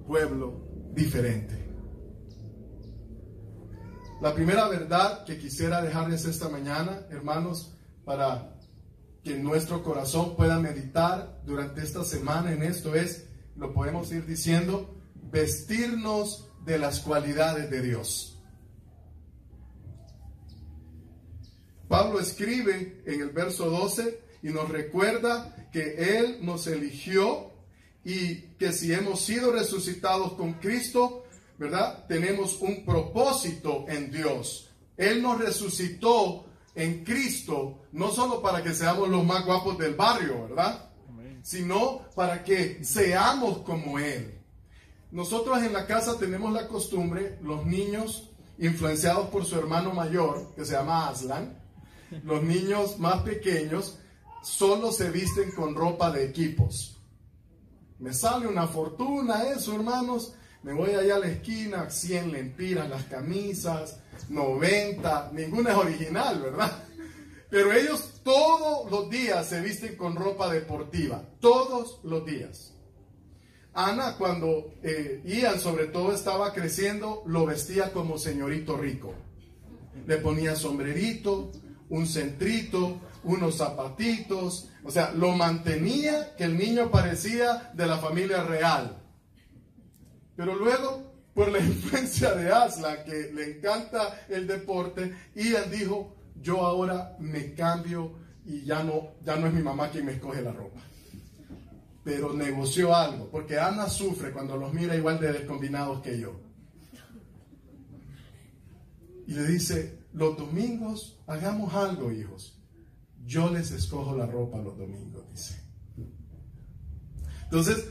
pueblo 0.07 0.61
diferente. 0.93 1.67
La 4.21 4.35
primera 4.35 4.67
verdad 4.67 5.25
que 5.25 5.39
quisiera 5.39 5.81
dejarles 5.81 6.25
esta 6.25 6.49
mañana, 6.49 7.07
hermanos, 7.09 7.75
para 8.05 8.59
que 9.23 9.35
nuestro 9.39 9.81
corazón 9.81 10.35
pueda 10.35 10.59
meditar 10.59 11.41
durante 11.43 11.81
esta 11.81 12.03
semana 12.03 12.51
en 12.51 12.61
esto 12.61 12.93
es, 12.93 13.27
lo 13.55 13.73
podemos 13.73 14.11
ir 14.11 14.27
diciendo, 14.27 14.95
vestirnos 15.31 16.51
de 16.63 16.77
las 16.77 16.99
cualidades 16.99 17.71
de 17.71 17.81
Dios. 17.81 18.30
Pablo 21.91 22.21
escribe 22.21 23.03
en 23.05 23.19
el 23.19 23.31
verso 23.31 23.69
12 23.69 24.21
y 24.43 24.47
nos 24.47 24.69
recuerda 24.69 25.67
que 25.73 26.19
Él 26.19 26.37
nos 26.41 26.65
eligió 26.67 27.51
y 28.05 28.35
que 28.57 28.71
si 28.71 28.93
hemos 28.93 29.19
sido 29.19 29.51
resucitados 29.51 30.31
con 30.33 30.53
Cristo, 30.53 31.25
¿verdad? 31.57 32.05
Tenemos 32.07 32.61
un 32.61 32.85
propósito 32.85 33.83
en 33.89 34.09
Dios. 34.09 34.69
Él 34.95 35.21
nos 35.21 35.37
resucitó 35.37 36.45
en 36.75 37.03
Cristo, 37.03 37.81
no 37.91 38.09
solo 38.09 38.41
para 38.41 38.63
que 38.63 38.73
seamos 38.73 39.09
los 39.09 39.25
más 39.25 39.43
guapos 39.45 39.77
del 39.77 39.95
barrio, 39.95 40.47
¿verdad? 40.47 40.91
Sino 41.43 42.03
para 42.15 42.41
que 42.45 42.85
seamos 42.85 43.63
como 43.63 43.99
Él. 43.99 44.39
Nosotros 45.11 45.61
en 45.61 45.73
la 45.73 45.85
casa 45.87 46.17
tenemos 46.17 46.53
la 46.53 46.69
costumbre, 46.69 47.37
los 47.41 47.65
niños 47.65 48.29
influenciados 48.59 49.27
por 49.27 49.43
su 49.43 49.59
hermano 49.59 49.91
mayor, 49.91 50.53
que 50.55 50.63
se 50.63 50.71
llama 50.71 51.09
Aslan, 51.09 51.60
los 52.23 52.43
niños 52.43 52.99
más 52.99 53.21
pequeños 53.23 53.97
solo 54.43 54.91
se 54.91 55.09
visten 55.09 55.51
con 55.51 55.75
ropa 55.75 56.11
de 56.11 56.25
equipos. 56.25 56.99
Me 57.99 58.13
sale 58.13 58.47
una 58.47 58.67
fortuna 58.67 59.43
eso, 59.49 59.75
hermanos. 59.75 60.33
Me 60.63 60.73
voy 60.73 60.91
allá 60.91 61.15
a 61.15 61.19
la 61.19 61.27
esquina, 61.27 61.89
100 61.89 62.31
lempiras 62.31 62.89
las 62.89 63.05
camisas, 63.05 63.99
90, 64.29 65.31
ninguna 65.33 65.71
es 65.71 65.77
original, 65.77 66.41
¿verdad? 66.41 66.83
Pero 67.49 67.73
ellos 67.73 68.21
todos 68.23 68.89
los 68.91 69.09
días 69.09 69.47
se 69.47 69.59
visten 69.61 69.95
con 69.95 70.15
ropa 70.15 70.51
deportiva, 70.51 71.23
todos 71.39 71.99
los 72.03 72.25
días. 72.25 72.73
Ana, 73.73 74.15
cuando 74.17 74.73
eh, 74.83 75.21
Ian 75.25 75.59
sobre 75.59 75.87
todo 75.87 76.13
estaba 76.13 76.53
creciendo, 76.53 77.23
lo 77.25 77.45
vestía 77.45 77.91
como 77.91 78.17
señorito 78.17 78.77
rico. 78.77 79.13
Le 80.05 80.17
ponía 80.17 80.55
sombrerito, 80.55 81.51
un 81.91 82.07
centrito, 82.07 82.99
unos 83.23 83.57
zapatitos, 83.57 84.69
o 84.83 84.89
sea, 84.89 85.11
lo 85.11 85.33
mantenía 85.33 86.35
que 86.35 86.45
el 86.45 86.57
niño 86.57 86.89
parecía 86.89 87.71
de 87.75 87.85
la 87.85 87.99
familia 87.99 88.43
real. 88.43 88.97
Pero 90.35 90.55
luego, 90.55 91.13
por 91.35 91.51
la 91.51 91.59
influencia 91.63 92.33
de 92.33 92.51
Asla, 92.51 93.03
que 93.03 93.31
le 93.31 93.57
encanta 93.57 94.25
el 94.27 94.47
deporte, 94.47 95.15
Ian 95.35 95.69
dijo, 95.69 96.15
yo 96.41 96.65
ahora 96.65 97.15
me 97.19 97.53
cambio 97.53 98.13
y 98.43 98.63
ya 98.63 98.83
no, 98.83 99.11
ya 99.21 99.35
no 99.35 99.45
es 99.45 99.53
mi 99.53 99.61
mamá 99.61 99.91
quien 99.91 100.05
me 100.05 100.13
escoge 100.13 100.41
la 100.41 100.51
ropa 100.51 100.81
pero 102.03 102.33
negoció 102.33 102.95
algo, 102.95 103.29
porque 103.29 103.59
Ana 103.59 103.87
sufre 103.87 104.31
cuando 104.31 104.57
los 104.57 104.73
mira 104.73 104.95
igual 104.95 105.19
de 105.19 105.33
descombinados 105.33 106.01
que 106.01 106.19
yo. 106.19 106.39
Y 109.27 109.33
le 109.33 109.45
dice, 109.45 109.99
los 110.13 110.37
domingos 110.37 111.19
hagamos 111.27 111.73
algo, 111.73 112.11
hijos. 112.11 112.57
Yo 113.25 113.49
les 113.49 113.71
escojo 113.71 114.15
la 114.15 114.25
ropa 114.25 114.57
los 114.57 114.77
domingos, 114.77 115.23
dice. 115.31 115.61
Entonces, 117.43 117.85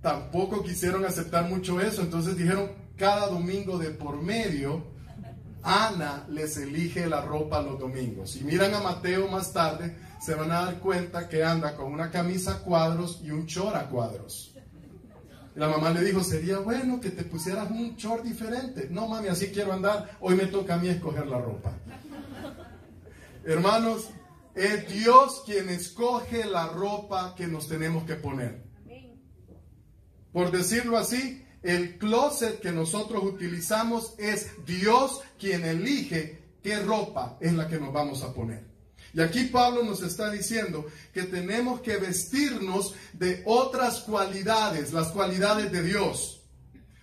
tampoco 0.00 0.62
quisieron 0.62 1.04
aceptar 1.04 1.48
mucho 1.48 1.80
eso, 1.80 2.02
entonces 2.02 2.36
dijeron, 2.36 2.70
cada 2.96 3.28
domingo 3.28 3.78
de 3.78 3.90
por 3.90 4.20
medio, 4.20 4.82
Ana 5.62 6.26
les 6.30 6.56
elige 6.56 7.06
la 7.06 7.20
ropa 7.20 7.60
los 7.60 7.78
domingos. 7.78 8.30
Si 8.30 8.44
miran 8.44 8.74
a 8.74 8.80
Mateo 8.80 9.28
más 9.28 9.52
tarde, 9.52 9.96
se 10.20 10.34
van 10.34 10.50
a 10.50 10.62
dar 10.62 10.78
cuenta 10.80 11.28
que 11.28 11.44
anda 11.44 11.76
con 11.76 11.92
una 11.92 12.10
camisa 12.10 12.52
a 12.52 12.58
cuadros 12.60 13.20
y 13.22 13.30
un 13.30 13.46
short 13.46 13.76
a 13.76 13.88
cuadros. 13.88 14.54
La 15.58 15.66
mamá 15.66 15.90
le 15.90 16.04
dijo, 16.04 16.22
sería 16.22 16.60
bueno 16.60 17.00
que 17.00 17.10
te 17.10 17.24
pusieras 17.24 17.68
un 17.68 17.96
short 17.96 18.22
diferente. 18.22 18.86
No, 18.92 19.08
mami, 19.08 19.26
así 19.26 19.48
quiero 19.48 19.72
andar. 19.72 20.16
Hoy 20.20 20.36
me 20.36 20.46
toca 20.46 20.74
a 20.74 20.78
mí 20.78 20.86
escoger 20.86 21.26
la 21.26 21.40
ropa. 21.40 21.76
Hermanos, 23.44 24.08
es 24.54 24.88
Dios 24.88 25.42
quien 25.44 25.68
escoge 25.68 26.44
la 26.44 26.68
ropa 26.68 27.34
que 27.36 27.48
nos 27.48 27.66
tenemos 27.66 28.04
que 28.04 28.14
poner. 28.14 28.62
Por 30.32 30.52
decirlo 30.52 30.96
así, 30.96 31.44
el 31.64 31.98
closet 31.98 32.60
que 32.60 32.70
nosotros 32.70 33.24
utilizamos 33.24 34.14
es 34.16 34.64
Dios 34.64 35.22
quien 35.40 35.64
elige 35.64 36.40
qué 36.62 36.78
ropa 36.78 37.36
es 37.40 37.52
la 37.52 37.66
que 37.66 37.80
nos 37.80 37.92
vamos 37.92 38.22
a 38.22 38.32
poner. 38.32 38.64
Y 39.14 39.20
aquí 39.20 39.44
Pablo 39.44 39.82
nos 39.82 40.02
está 40.02 40.30
diciendo 40.30 40.86
que 41.12 41.24
tenemos 41.24 41.80
que 41.80 41.96
vestirnos 41.96 42.94
de 43.14 43.42
otras 43.46 44.00
cualidades, 44.00 44.92
las 44.92 45.08
cualidades 45.08 45.72
de 45.72 45.82
Dios. 45.82 46.42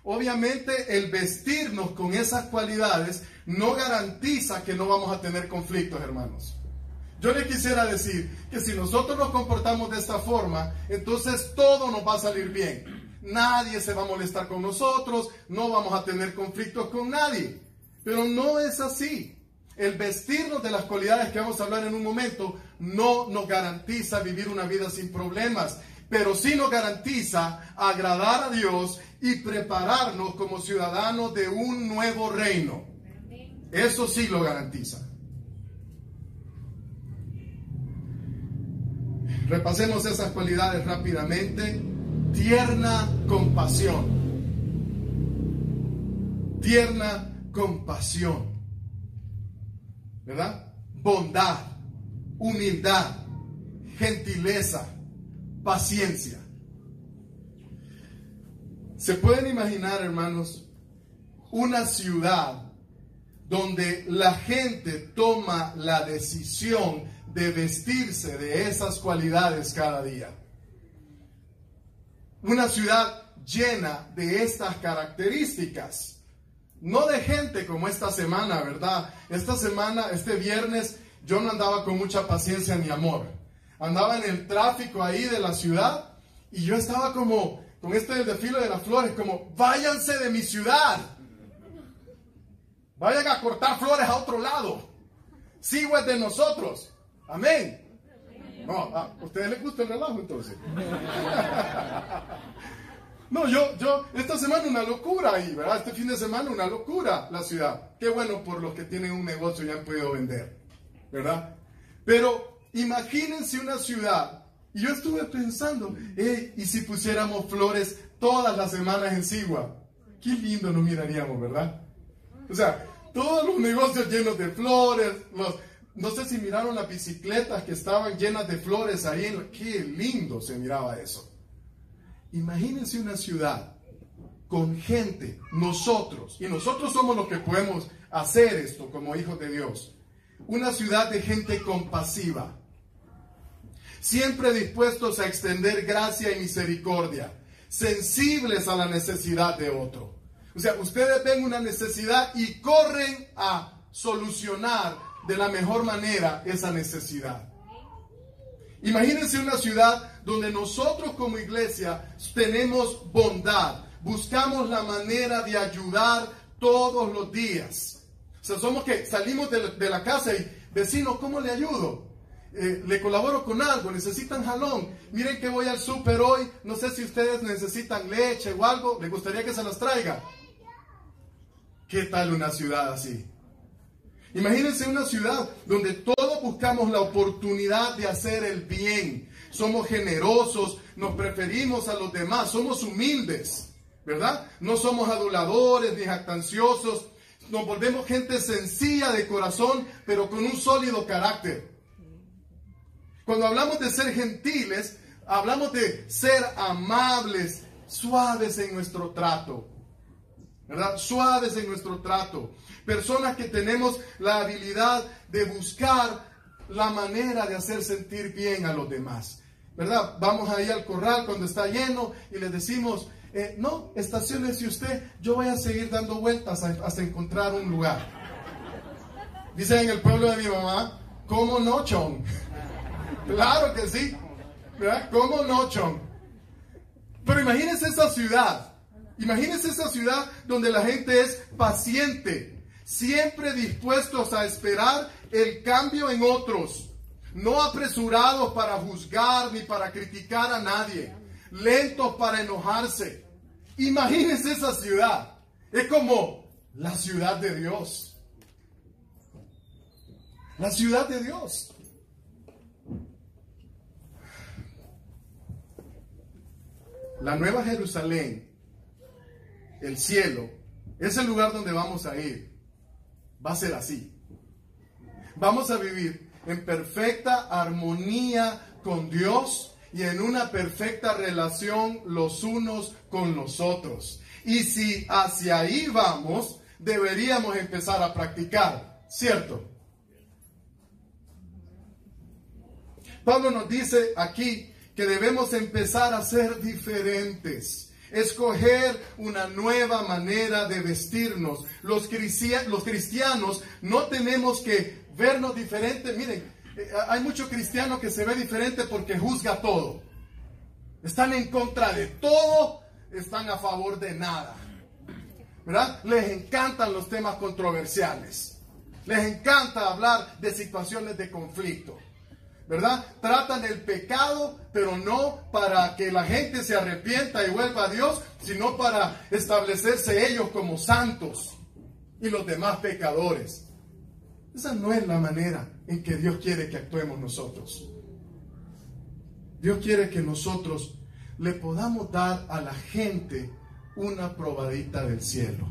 Obviamente 0.04 0.98
el 0.98 1.10
vestirnos 1.10 1.92
con 1.92 2.14
esas 2.14 2.46
cualidades 2.46 3.24
no 3.48 3.74
garantiza 3.74 4.64
que 4.64 4.76
no 4.76 4.88
vamos 4.88 5.12
a 5.12 5.20
tener 5.20 5.48
conflictos, 5.48 6.00
hermanos. 6.02 6.56
Yo 7.20 7.34
le 7.34 7.48
quisiera 7.48 7.86
decir 7.86 8.30
que 8.52 8.60
si 8.60 8.74
nosotros 8.74 9.18
nos 9.18 9.32
comportamos 9.32 9.90
de 9.90 10.00
esta 10.00 10.20
forma, 10.20 10.76
entonces 10.90 11.54
todo 11.56 11.90
nos 11.90 12.06
va 12.06 12.16
a 12.16 12.20
salir 12.20 12.50
bien. 12.50 13.18
Nadie 13.24 13.82
se 13.82 13.94
va 13.94 14.04
a 14.04 14.08
molestar 14.08 14.48
con 14.48 14.62
nosotros, 14.62 15.30
no 15.50 15.70
vamos 15.70 15.94
a 15.94 16.04
tener 16.04 16.36
conflictos 16.36 16.90
con 16.90 17.10
nadie. 17.10 17.60
Pero 18.04 18.26
no 18.26 18.60
es 18.60 18.80
así. 18.80 19.35
El 19.78 19.98
vestirnos 19.98 20.64
de 20.64 20.72
las 20.72 20.84
cualidades 20.84 21.32
que 21.32 21.40
vamos 21.40 21.60
a 21.60 21.66
hablar 21.66 21.86
en 21.86 21.94
un 21.94 22.04
momento 22.04 22.58
no 22.80 23.30
nos 23.30 23.48
garantiza 23.48 24.22
vivir 24.22 24.48
una 24.48 24.64
vida 24.64 24.90
sin 24.90 25.12
problemas, 25.12 25.80
pero 26.10 26.34
sí 26.34 26.56
nos 26.56 26.70
garantiza 26.70 27.74
agradar 27.76 28.46
a 28.46 28.50
Dios 28.52 29.00
y 29.22 29.36
prepararnos 29.38 30.36
como 30.36 30.62
ciudadanos 30.62 31.34
de 31.34 31.50
un 31.50 31.90
nuevo 31.90 32.30
reino. 32.30 32.86
Eso 33.72 34.08
sí 34.08 34.28
lo 34.28 34.42
garantiza. 34.42 35.06
Repasemos 39.50 40.06
esas 40.06 40.32
cualidades 40.32 40.86
rápidamente. 40.86 41.82
Tierna 42.34 43.10
compasión. 43.28 44.06
Tierna 46.62 47.34
compasión. 47.52 48.55
¿Verdad? 50.26 50.74
Bondad, 51.02 51.58
humildad, 52.40 53.16
gentileza, 53.98 54.88
paciencia. 55.64 56.40
¿Se 58.98 59.16
pueden 59.16 59.48
imaginar, 59.48 60.02
hermanos, 60.02 60.68
una 61.52 61.86
ciudad 61.86 62.72
donde 63.48 64.06
la 64.08 64.34
gente 64.34 64.94
toma 65.16 65.74
la 65.76 66.04
decisión 66.06 67.04
de 67.34 67.52
vestirse 67.52 68.38
de 68.38 68.68
esas 68.68 69.00
cualidades 69.00 69.74
cada 69.74 70.02
día? 70.02 70.30
Una 72.42 72.68
ciudad 72.68 73.26
llena 73.46 74.08
de 74.16 74.44
estas 74.44 74.76
características. 74.78 76.15
No 76.82 77.08
de 77.08 77.20
gente 77.20 77.66
como 77.66 77.88
esta 77.88 78.12
semana, 78.12 78.62
¿verdad? 78.62 79.14
Esta 79.30 79.56
semana, 79.56 80.08
este 80.12 80.36
viernes, 80.36 81.00
yo 81.26 81.40
no 81.40 81.50
andaba 81.50 81.84
con 81.84 81.98
mucha 81.98 82.28
paciencia 82.28 82.76
ni 82.76 82.90
amor. 82.90 83.26
Andaba 83.80 84.18
en 84.18 84.24
el 84.24 84.48
tráfico 84.48 85.04
ahí 85.04 85.24
de 85.24 85.40
la 85.40 85.54
ciudad 85.54 86.14
y 86.52 86.64
yo 86.64 86.76
estaba 86.76 87.14
como 87.14 87.64
con 87.82 87.94
este 87.94 88.24
desfile 88.24 88.60
de 88.60 88.70
las 88.70 88.82
flores, 88.82 89.12
como 89.12 89.52
váyanse 89.56 90.18
de 90.18 90.30
mi 90.30 90.42
ciudad. 90.42 90.98
Vayan 92.98 93.28
a 93.28 93.42
cortar 93.42 93.78
flores 93.78 94.08
a 94.08 94.16
otro 94.16 94.40
lado. 94.40 94.90
Sigo 95.60 95.98
es 95.98 96.06
de 96.06 96.18
nosotros. 96.20 96.94
Amén. 97.28 97.82
No, 98.66 98.96
¿a 98.96 99.14
ustedes 99.22 99.50
les 99.50 99.62
gusta 99.62 99.84
el 99.84 99.90
relajo 99.90 100.20
entonces? 100.20 100.56
No, 103.30 103.48
yo, 103.48 103.76
yo, 103.78 104.06
esta 104.14 104.38
semana 104.38 104.68
una 104.68 104.84
locura 104.84 105.34
ahí, 105.34 105.56
¿verdad? 105.56 105.78
Este 105.78 105.92
fin 105.92 106.08
de 106.08 106.18
semana 106.18 106.52
una 106.52 106.68
locura 106.68 107.28
la 107.32 107.42
ciudad. 107.42 107.98
Qué 108.00 108.10
bueno 108.10 108.44
por 108.44 108.62
los 108.62 108.74
que 108.74 108.84
tienen 108.84 109.12
un 109.12 109.26
negocio 109.26 109.66
y 109.66 109.72
han 109.72 109.84
podido 109.84 110.14
vender, 110.14 110.58
¿verdad? 111.12 111.56
Pero 112.06 112.60
imagínense 112.74 113.60
una 113.60 113.78
ciudad, 113.78 114.46
y 114.74 114.82
yo 114.82 114.90
estuve 114.90 115.24
pensando, 115.24 115.96
¿y 116.56 116.66
si 116.66 116.82
pusiéramos 116.82 117.50
flores 117.50 117.98
todas 118.20 118.58
las 118.58 118.72
semanas 118.72 119.14
en 119.14 119.24
Sigua? 119.24 119.74
Qué 120.22 120.30
lindo 120.30 120.72
nos 120.72 120.84
miraríamos, 120.84 121.40
¿verdad? 121.40 121.82
O 122.50 122.54
sea, 122.54 122.86
todos 123.14 123.46
los 123.46 123.58
negocios 123.58 124.10
llenos 124.10 124.38
de 124.38 124.50
flores, 124.50 125.14
no 125.96 126.10
sé 126.12 126.26
si 126.26 126.38
miraron 126.40 126.76
las 126.76 126.90
bicicletas 126.90 127.64
que 127.64 127.72
estaban 127.72 128.18
llenas 128.18 128.48
de 128.50 128.58
flores 128.58 129.06
ahí, 129.06 129.26
en, 129.26 129.50
qué 129.50 129.80
lindo 129.80 130.42
se 130.42 130.58
miraba 130.58 131.00
eso. 131.00 131.32
Imagínense 132.36 133.00
una 133.00 133.16
ciudad 133.16 133.78
con 134.50 134.78
gente, 134.82 135.40
nosotros, 135.54 136.36
y 136.42 136.48
nosotros 136.48 136.92
somos 136.92 137.16
los 137.16 137.30
que 137.30 137.38
podemos 137.38 137.88
hacer 138.12 138.56
esto 138.56 138.92
como 138.92 139.16
hijos 139.16 139.40
de 139.40 139.50
Dios. 139.50 139.96
Una 140.46 140.74
ciudad 140.74 141.10
de 141.10 141.22
gente 141.22 141.62
compasiva, 141.62 142.60
siempre 144.02 144.52
dispuestos 144.52 145.20
a 145.20 145.28
extender 145.28 145.86
gracia 145.86 146.36
y 146.36 146.42
misericordia, 146.42 147.32
sensibles 147.70 148.68
a 148.68 148.76
la 148.76 148.88
necesidad 148.88 149.58
de 149.58 149.70
otro. 149.70 150.20
O 150.54 150.60
sea, 150.60 150.74
ustedes 150.74 151.24
ven 151.24 151.42
una 151.42 151.62
necesidad 151.62 152.36
y 152.36 152.60
corren 152.60 153.30
a 153.38 153.82
solucionar 153.92 154.98
de 155.26 155.38
la 155.38 155.48
mejor 155.48 155.86
manera 155.86 156.44
esa 156.46 156.70
necesidad. 156.72 157.48
Imagínense 158.82 159.40
una 159.40 159.58
ciudad 159.58 160.15
donde 160.26 160.52
nosotros 160.52 161.12
como 161.12 161.38
iglesia 161.38 162.16
tenemos 162.34 163.12
bondad, 163.12 163.86
buscamos 164.02 164.70
la 164.70 164.84
manera 164.84 165.44
de 165.44 165.58
ayudar 165.58 166.28
todos 166.60 167.14
los 167.14 167.32
días. 167.32 168.04
O 168.42 168.44
sea, 168.44 168.60
somos 168.60 168.84
que 168.84 169.06
salimos 169.06 169.50
de, 169.50 169.90
la 169.90 170.04
casa 170.04 170.34
y 170.34 170.52
vecino, 170.74 171.20
¿cómo 171.20 171.40
le 171.40 171.52
ayudo? 171.52 172.06
Eh, 172.54 172.84
le 172.88 173.02
colaboro 173.02 173.44
con 173.44 173.62
algo, 173.62 173.92
necesitan 173.92 174.46
jalón. 174.46 174.90
Miren 175.12 175.40
que 175.40 175.50
voy 175.50 175.68
al 175.68 175.80
súper 175.80 176.22
hoy, 176.22 176.50
no 176.64 176.76
sé 176.76 176.90
si 176.90 177.04
ustedes 177.04 177.44
necesitan 177.44 178.10
leche 178.10 178.54
o 178.54 178.64
algo, 178.64 179.00
me 179.00 179.10
gustaría 179.10 179.44
que 179.44 179.54
se 179.54 179.64
las 179.64 179.78
traiga. 179.78 180.24
¿Qué 181.88 182.04
tal 182.04 182.34
una 182.34 182.50
ciudad 182.50 182.94
así? 182.94 183.26
Imagínense 184.34 184.90
una 184.90 185.06
ciudad 185.06 185.50
donde 185.66 185.94
todos 185.94 186.42
buscamos 186.42 186.92
la 186.92 187.00
oportunidad 187.00 187.96
de 187.96 188.08
hacer 188.08 188.44
el 188.44 188.62
bien. 188.62 189.30
Somos 189.56 189.88
generosos, 189.88 190.80
nos 190.98 191.16
preferimos 191.16 191.88
a 191.88 191.94
los 191.94 192.12
demás, 192.12 192.52
somos 192.52 192.84
humildes, 192.84 193.70
¿verdad? 194.06 194.52
No 194.60 194.76
somos 194.76 195.08
aduladores 195.08 195.98
ni 195.98 196.04
jactanciosos. 196.04 197.06
Nos 197.50 197.66
volvemos 197.66 198.06
gente 198.06 198.42
sencilla 198.42 199.14
de 199.14 199.26
corazón, 199.28 199.88
pero 200.06 200.30
con 200.30 200.40
un 200.40 200.58
sólido 200.58 201.08
carácter. 201.08 201.72
Cuando 203.24 203.48
hablamos 203.48 203.80
de 203.80 203.92
ser 203.92 204.14
gentiles, 204.14 204.98
hablamos 205.26 205.72
de 205.72 206.10
ser 206.10 206.44
amables, 206.58 207.64
suaves 207.88 208.58
en 208.58 208.76
nuestro 208.76 209.12
trato. 209.12 209.70
¿Verdad? 210.68 210.98
Suaves 210.98 211.56
en 211.56 211.68
nuestro 211.68 212.02
trato. 212.02 212.52
Personas 212.86 213.38
que 213.38 213.46
tenemos 213.46 214.02
la 214.20 214.42
habilidad 214.42 215.06
de 215.30 215.46
buscar 215.46 216.30
la 216.68 216.90
manera 216.90 217.46
de 217.46 217.56
hacer 217.56 217.82
sentir 217.82 218.34
bien 218.34 218.66
a 218.66 218.74
los 218.74 218.90
demás. 218.90 219.44
¿Verdad? 219.76 220.18
Vamos 220.20 220.50
ahí 220.50 220.70
al 220.70 220.86
corral 220.86 221.26
cuando 221.26 221.46
está 221.46 221.68
lleno 221.68 222.14
y 222.32 222.40
le 222.40 222.50
decimos, 222.50 223.08
eh, 223.34 223.56
no, 223.58 223.92
estaciones 223.96 224.62
usted, 224.62 225.12
yo 225.20 225.36
voy 225.36 225.48
a 225.48 225.58
seguir 225.58 225.90
dando 225.90 226.16
vueltas 226.16 226.64
hasta 226.64 227.02
encontrar 227.02 227.54
un 227.54 227.70
lugar. 227.70 228.08
Dice 229.58 229.82
en 229.82 229.90
el 229.90 230.00
pueblo 230.00 230.32
de 230.32 230.38
mi 230.38 230.48
mamá, 230.48 231.02
¿cómo 231.28 231.60
no, 231.60 231.84
chon? 231.84 232.24
claro 233.28 233.74
que 233.74 233.88
sí, 233.88 234.16
¿verdad? 234.80 235.10
¿Cómo 235.12 235.44
no, 235.44 235.68
chon? 235.68 236.00
Pero 237.26 237.42
imagínense 237.42 237.90
esa 237.90 238.10
ciudad, 238.10 238.74
imagínense 239.18 239.68
esa 239.68 239.90
ciudad 239.90 240.32
donde 240.46 240.72
la 240.72 240.84
gente 240.84 241.20
es 241.20 241.44
paciente, 241.58 242.64
siempre 242.86 243.52
dispuestos 243.52 244.32
a 244.32 244.46
esperar 244.46 245.10
el 245.32 245.62
cambio 245.64 246.10
en 246.10 246.22
otros, 246.24 246.92
no 247.36 247.62
apresurados 247.62 248.54
para 248.54 248.78
juzgar 248.78 249.52
ni 249.52 249.60
para 249.62 249.92
criticar 249.92 250.54
a 250.54 250.62
nadie, 250.62 251.14
lentos 251.52 252.16
para 252.16 252.42
enojarse. 252.42 253.26
Imagínense 253.78 254.54
esa 254.54 254.74
ciudad. 254.74 255.38
Es 255.70 255.88
como 255.88 256.46
la 256.76 256.96
ciudad 256.96 257.36
de 257.38 257.56
Dios. 257.56 258.18
La 260.58 260.72
ciudad 260.72 261.10
de 261.10 261.22
Dios. 261.22 261.76
La 267.20 267.36
nueva 267.36 267.66
Jerusalén, 267.66 268.50
el 269.82 269.98
cielo, 269.98 270.50
es 271.00 271.18
el 271.18 271.28
lugar 271.28 271.52
donde 271.52 271.74
vamos 271.74 272.06
a 272.06 272.16
ir 272.18 272.56
va 273.46 273.52
a 273.52 273.56
ser 273.56 273.74
así. 273.74 274.12
Vamos 275.36 275.70
a 275.70 275.78
vivir 275.78 276.25
en 276.46 276.66
perfecta 276.66 277.48
armonía 277.50 278.78
con 278.84 279.10
Dios 279.10 279.76
y 279.94 280.04
en 280.04 280.22
una 280.22 280.52
perfecta 280.52 281.14
relación 281.14 282.02
los 282.06 282.44
unos 282.44 282.94
con 283.10 283.36
los 283.36 283.60
otros. 283.60 284.22
Y 284.44 284.60
si 284.64 285.06
hacia 285.10 285.60
ahí 285.60 285.88
vamos, 285.88 286.60
deberíamos 286.80 287.56
empezar 287.56 288.04
a 288.04 288.14
practicar, 288.14 289.06
¿cierto? 289.10 289.70
Pablo 293.24 293.50
nos 293.50 293.68
dice 293.68 294.14
aquí 294.16 294.72
que 294.96 295.06
debemos 295.06 295.54
empezar 295.54 296.14
a 296.14 296.24
ser 296.24 296.62
diferentes 296.62 297.86
escoger 298.12 298.98
una 299.18 299.48
nueva 299.48 300.04
manera 300.04 300.68
de 300.68 300.80
vestirnos. 300.80 301.66
Los, 301.82 302.08
cristianos 302.08 303.64
no 303.82 304.04
tenemos 304.04 304.62
que 304.62 305.05
vernos 305.16 305.56
diferentes. 305.56 306.16
Miren, 306.18 306.54
eh, 306.78 306.92
hay 307.08 307.22
muchos 307.22 307.48
cristianos 307.50 308.00
que 308.00 308.10
se 308.10 308.26
ve 308.26 308.36
diferente 308.36 308.84
porque 308.84 309.18
juzga 309.18 309.62
todo. 309.62 310.04
Están 311.04 311.34
en 311.34 311.50
contra 311.50 311.94
de 311.94 312.08
todo, 312.08 312.82
están 313.12 313.50
a 313.50 313.58
favor 313.58 314.00
de 314.00 314.14
nada. 314.14 314.56
¿Verdad? 315.66 316.04
Les 316.04 316.30
encantan 316.30 316.94
los 316.94 317.10
temas 317.10 317.36
controversiales. 317.36 318.60
Les 319.06 319.20
encanta 319.26 319.94
hablar 319.94 320.40
de 320.40 320.54
situaciones 320.54 321.18
de 321.18 321.30
conflicto. 321.30 321.98
¿verdad? 322.68 323.06
Tratan 323.22 323.64
el 323.66 323.82
pecado, 323.82 324.60
pero 324.74 324.98
no 324.98 325.40
para 325.52 325.96
que 325.96 326.12
la 326.12 326.24
gente 326.24 326.64
se 326.64 326.76
arrepienta 326.76 327.46
y 327.46 327.52
vuelva 327.52 327.86
a 327.86 327.90
Dios, 327.90 328.22
sino 328.42 328.76
para 328.78 329.28
establecerse 329.30 330.32
ellos 330.32 330.50
como 330.50 330.78
santos 330.78 331.58
y 332.20 332.30
los 332.30 332.46
demás 332.46 332.78
pecadores. 332.78 333.65
Esa 334.56 334.74
no 334.74 334.94
es 334.94 335.06
la 335.06 335.20
manera 335.20 335.70
en 335.86 336.02
que 336.02 336.16
Dios 336.16 336.38
quiere 336.38 336.70
que 336.70 336.78
actuemos 336.78 337.20
nosotros. 337.20 337.90
Dios 339.62 339.80
quiere 339.84 340.10
que 340.10 340.22
nosotros 340.22 340.96
le 341.40 341.52
podamos 341.54 342.10
dar 342.10 342.46
a 342.48 342.62
la 342.62 342.74
gente 342.74 343.52
una 343.98 344.34
probadita 344.34 345.06
del 345.06 345.22
cielo. 345.22 345.68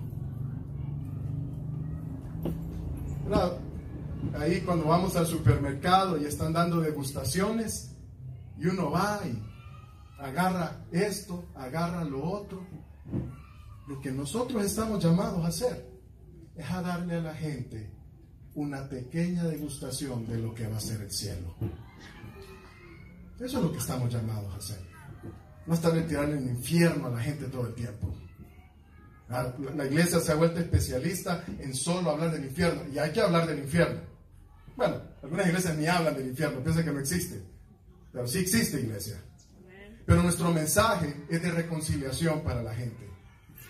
ahí 4.38 4.61
cuando 4.61 4.87
vamos 4.87 5.16
al 5.16 5.27
supermercado 5.27 6.20
y 6.20 6.27
están 6.27 6.53
dando 6.53 6.81
degustaciones 6.81 7.97
y 8.59 8.66
uno 8.66 8.90
va 8.90 9.20
y 9.25 9.42
agarra 10.23 10.85
esto, 10.92 11.47
agarra 11.55 12.05
lo 12.05 12.23
otro. 12.23 12.66
Lo 13.88 14.01
que 14.03 14.12
nosotros 14.12 14.62
estamos 14.62 15.03
llamados 15.03 15.42
a 15.42 15.49
hacer 15.49 15.90
es 16.55 16.70
a 16.70 16.83
darle 16.83 17.16
a 17.16 17.20
la 17.20 17.35
gente 17.35 18.04
una 18.55 18.88
pequeña 18.88 19.45
degustación 19.45 20.27
de 20.27 20.38
lo 20.38 20.55
que 20.55 20.67
va 20.67 20.77
a 20.77 20.81
ser 20.81 21.01
el 21.01 21.11
cielo. 21.11 21.55
Eso 23.37 23.59
es 23.59 23.64
lo 23.64 23.73
que 23.73 23.79
estamos 23.79 24.12
llamados 24.12 24.53
a 24.55 24.57
hacer. 24.57 24.79
No 25.67 25.75
estar 25.75 25.93
tirando 26.07 26.37
en 26.37 26.45
el 26.45 26.57
infierno 26.57 27.07
a 27.07 27.11
la 27.11 27.21
gente 27.21 27.47
todo 27.47 27.67
el 27.67 27.75
tiempo. 27.75 28.14
Ah, 29.29 29.53
la 29.75 29.87
iglesia 29.87 30.21
se 30.21 30.33
ha 30.33 30.35
vuelto 30.37 30.61
especialista 30.61 31.45
en 31.59 31.75
solo 31.75 32.11
hablar 32.11 32.31
del 32.31 32.45
infierno. 32.45 32.83
Y 32.93 32.99
hay 32.99 33.11
que 33.11 33.21
hablar 33.21 33.47
del 33.47 33.59
infierno. 33.59 34.01
Bueno, 34.77 35.01
algunas 35.23 35.47
iglesias 35.47 35.77
ni 35.77 35.87
hablan 35.87 36.14
del 36.14 36.29
infierno, 36.29 36.62
piensan 36.62 36.85
que 36.85 36.93
no 36.93 37.01
existe. 37.01 37.43
Pero 38.12 38.27
sí 38.27 38.38
existe 38.38 38.81
iglesia. 38.81 39.21
Pero 40.07 40.23
nuestro 40.23 40.53
mensaje 40.53 41.25
es 41.29 41.43
de 41.43 41.51
reconciliación 41.51 42.43
para 42.43 42.62
la 42.62 42.75
gente. 42.75 43.09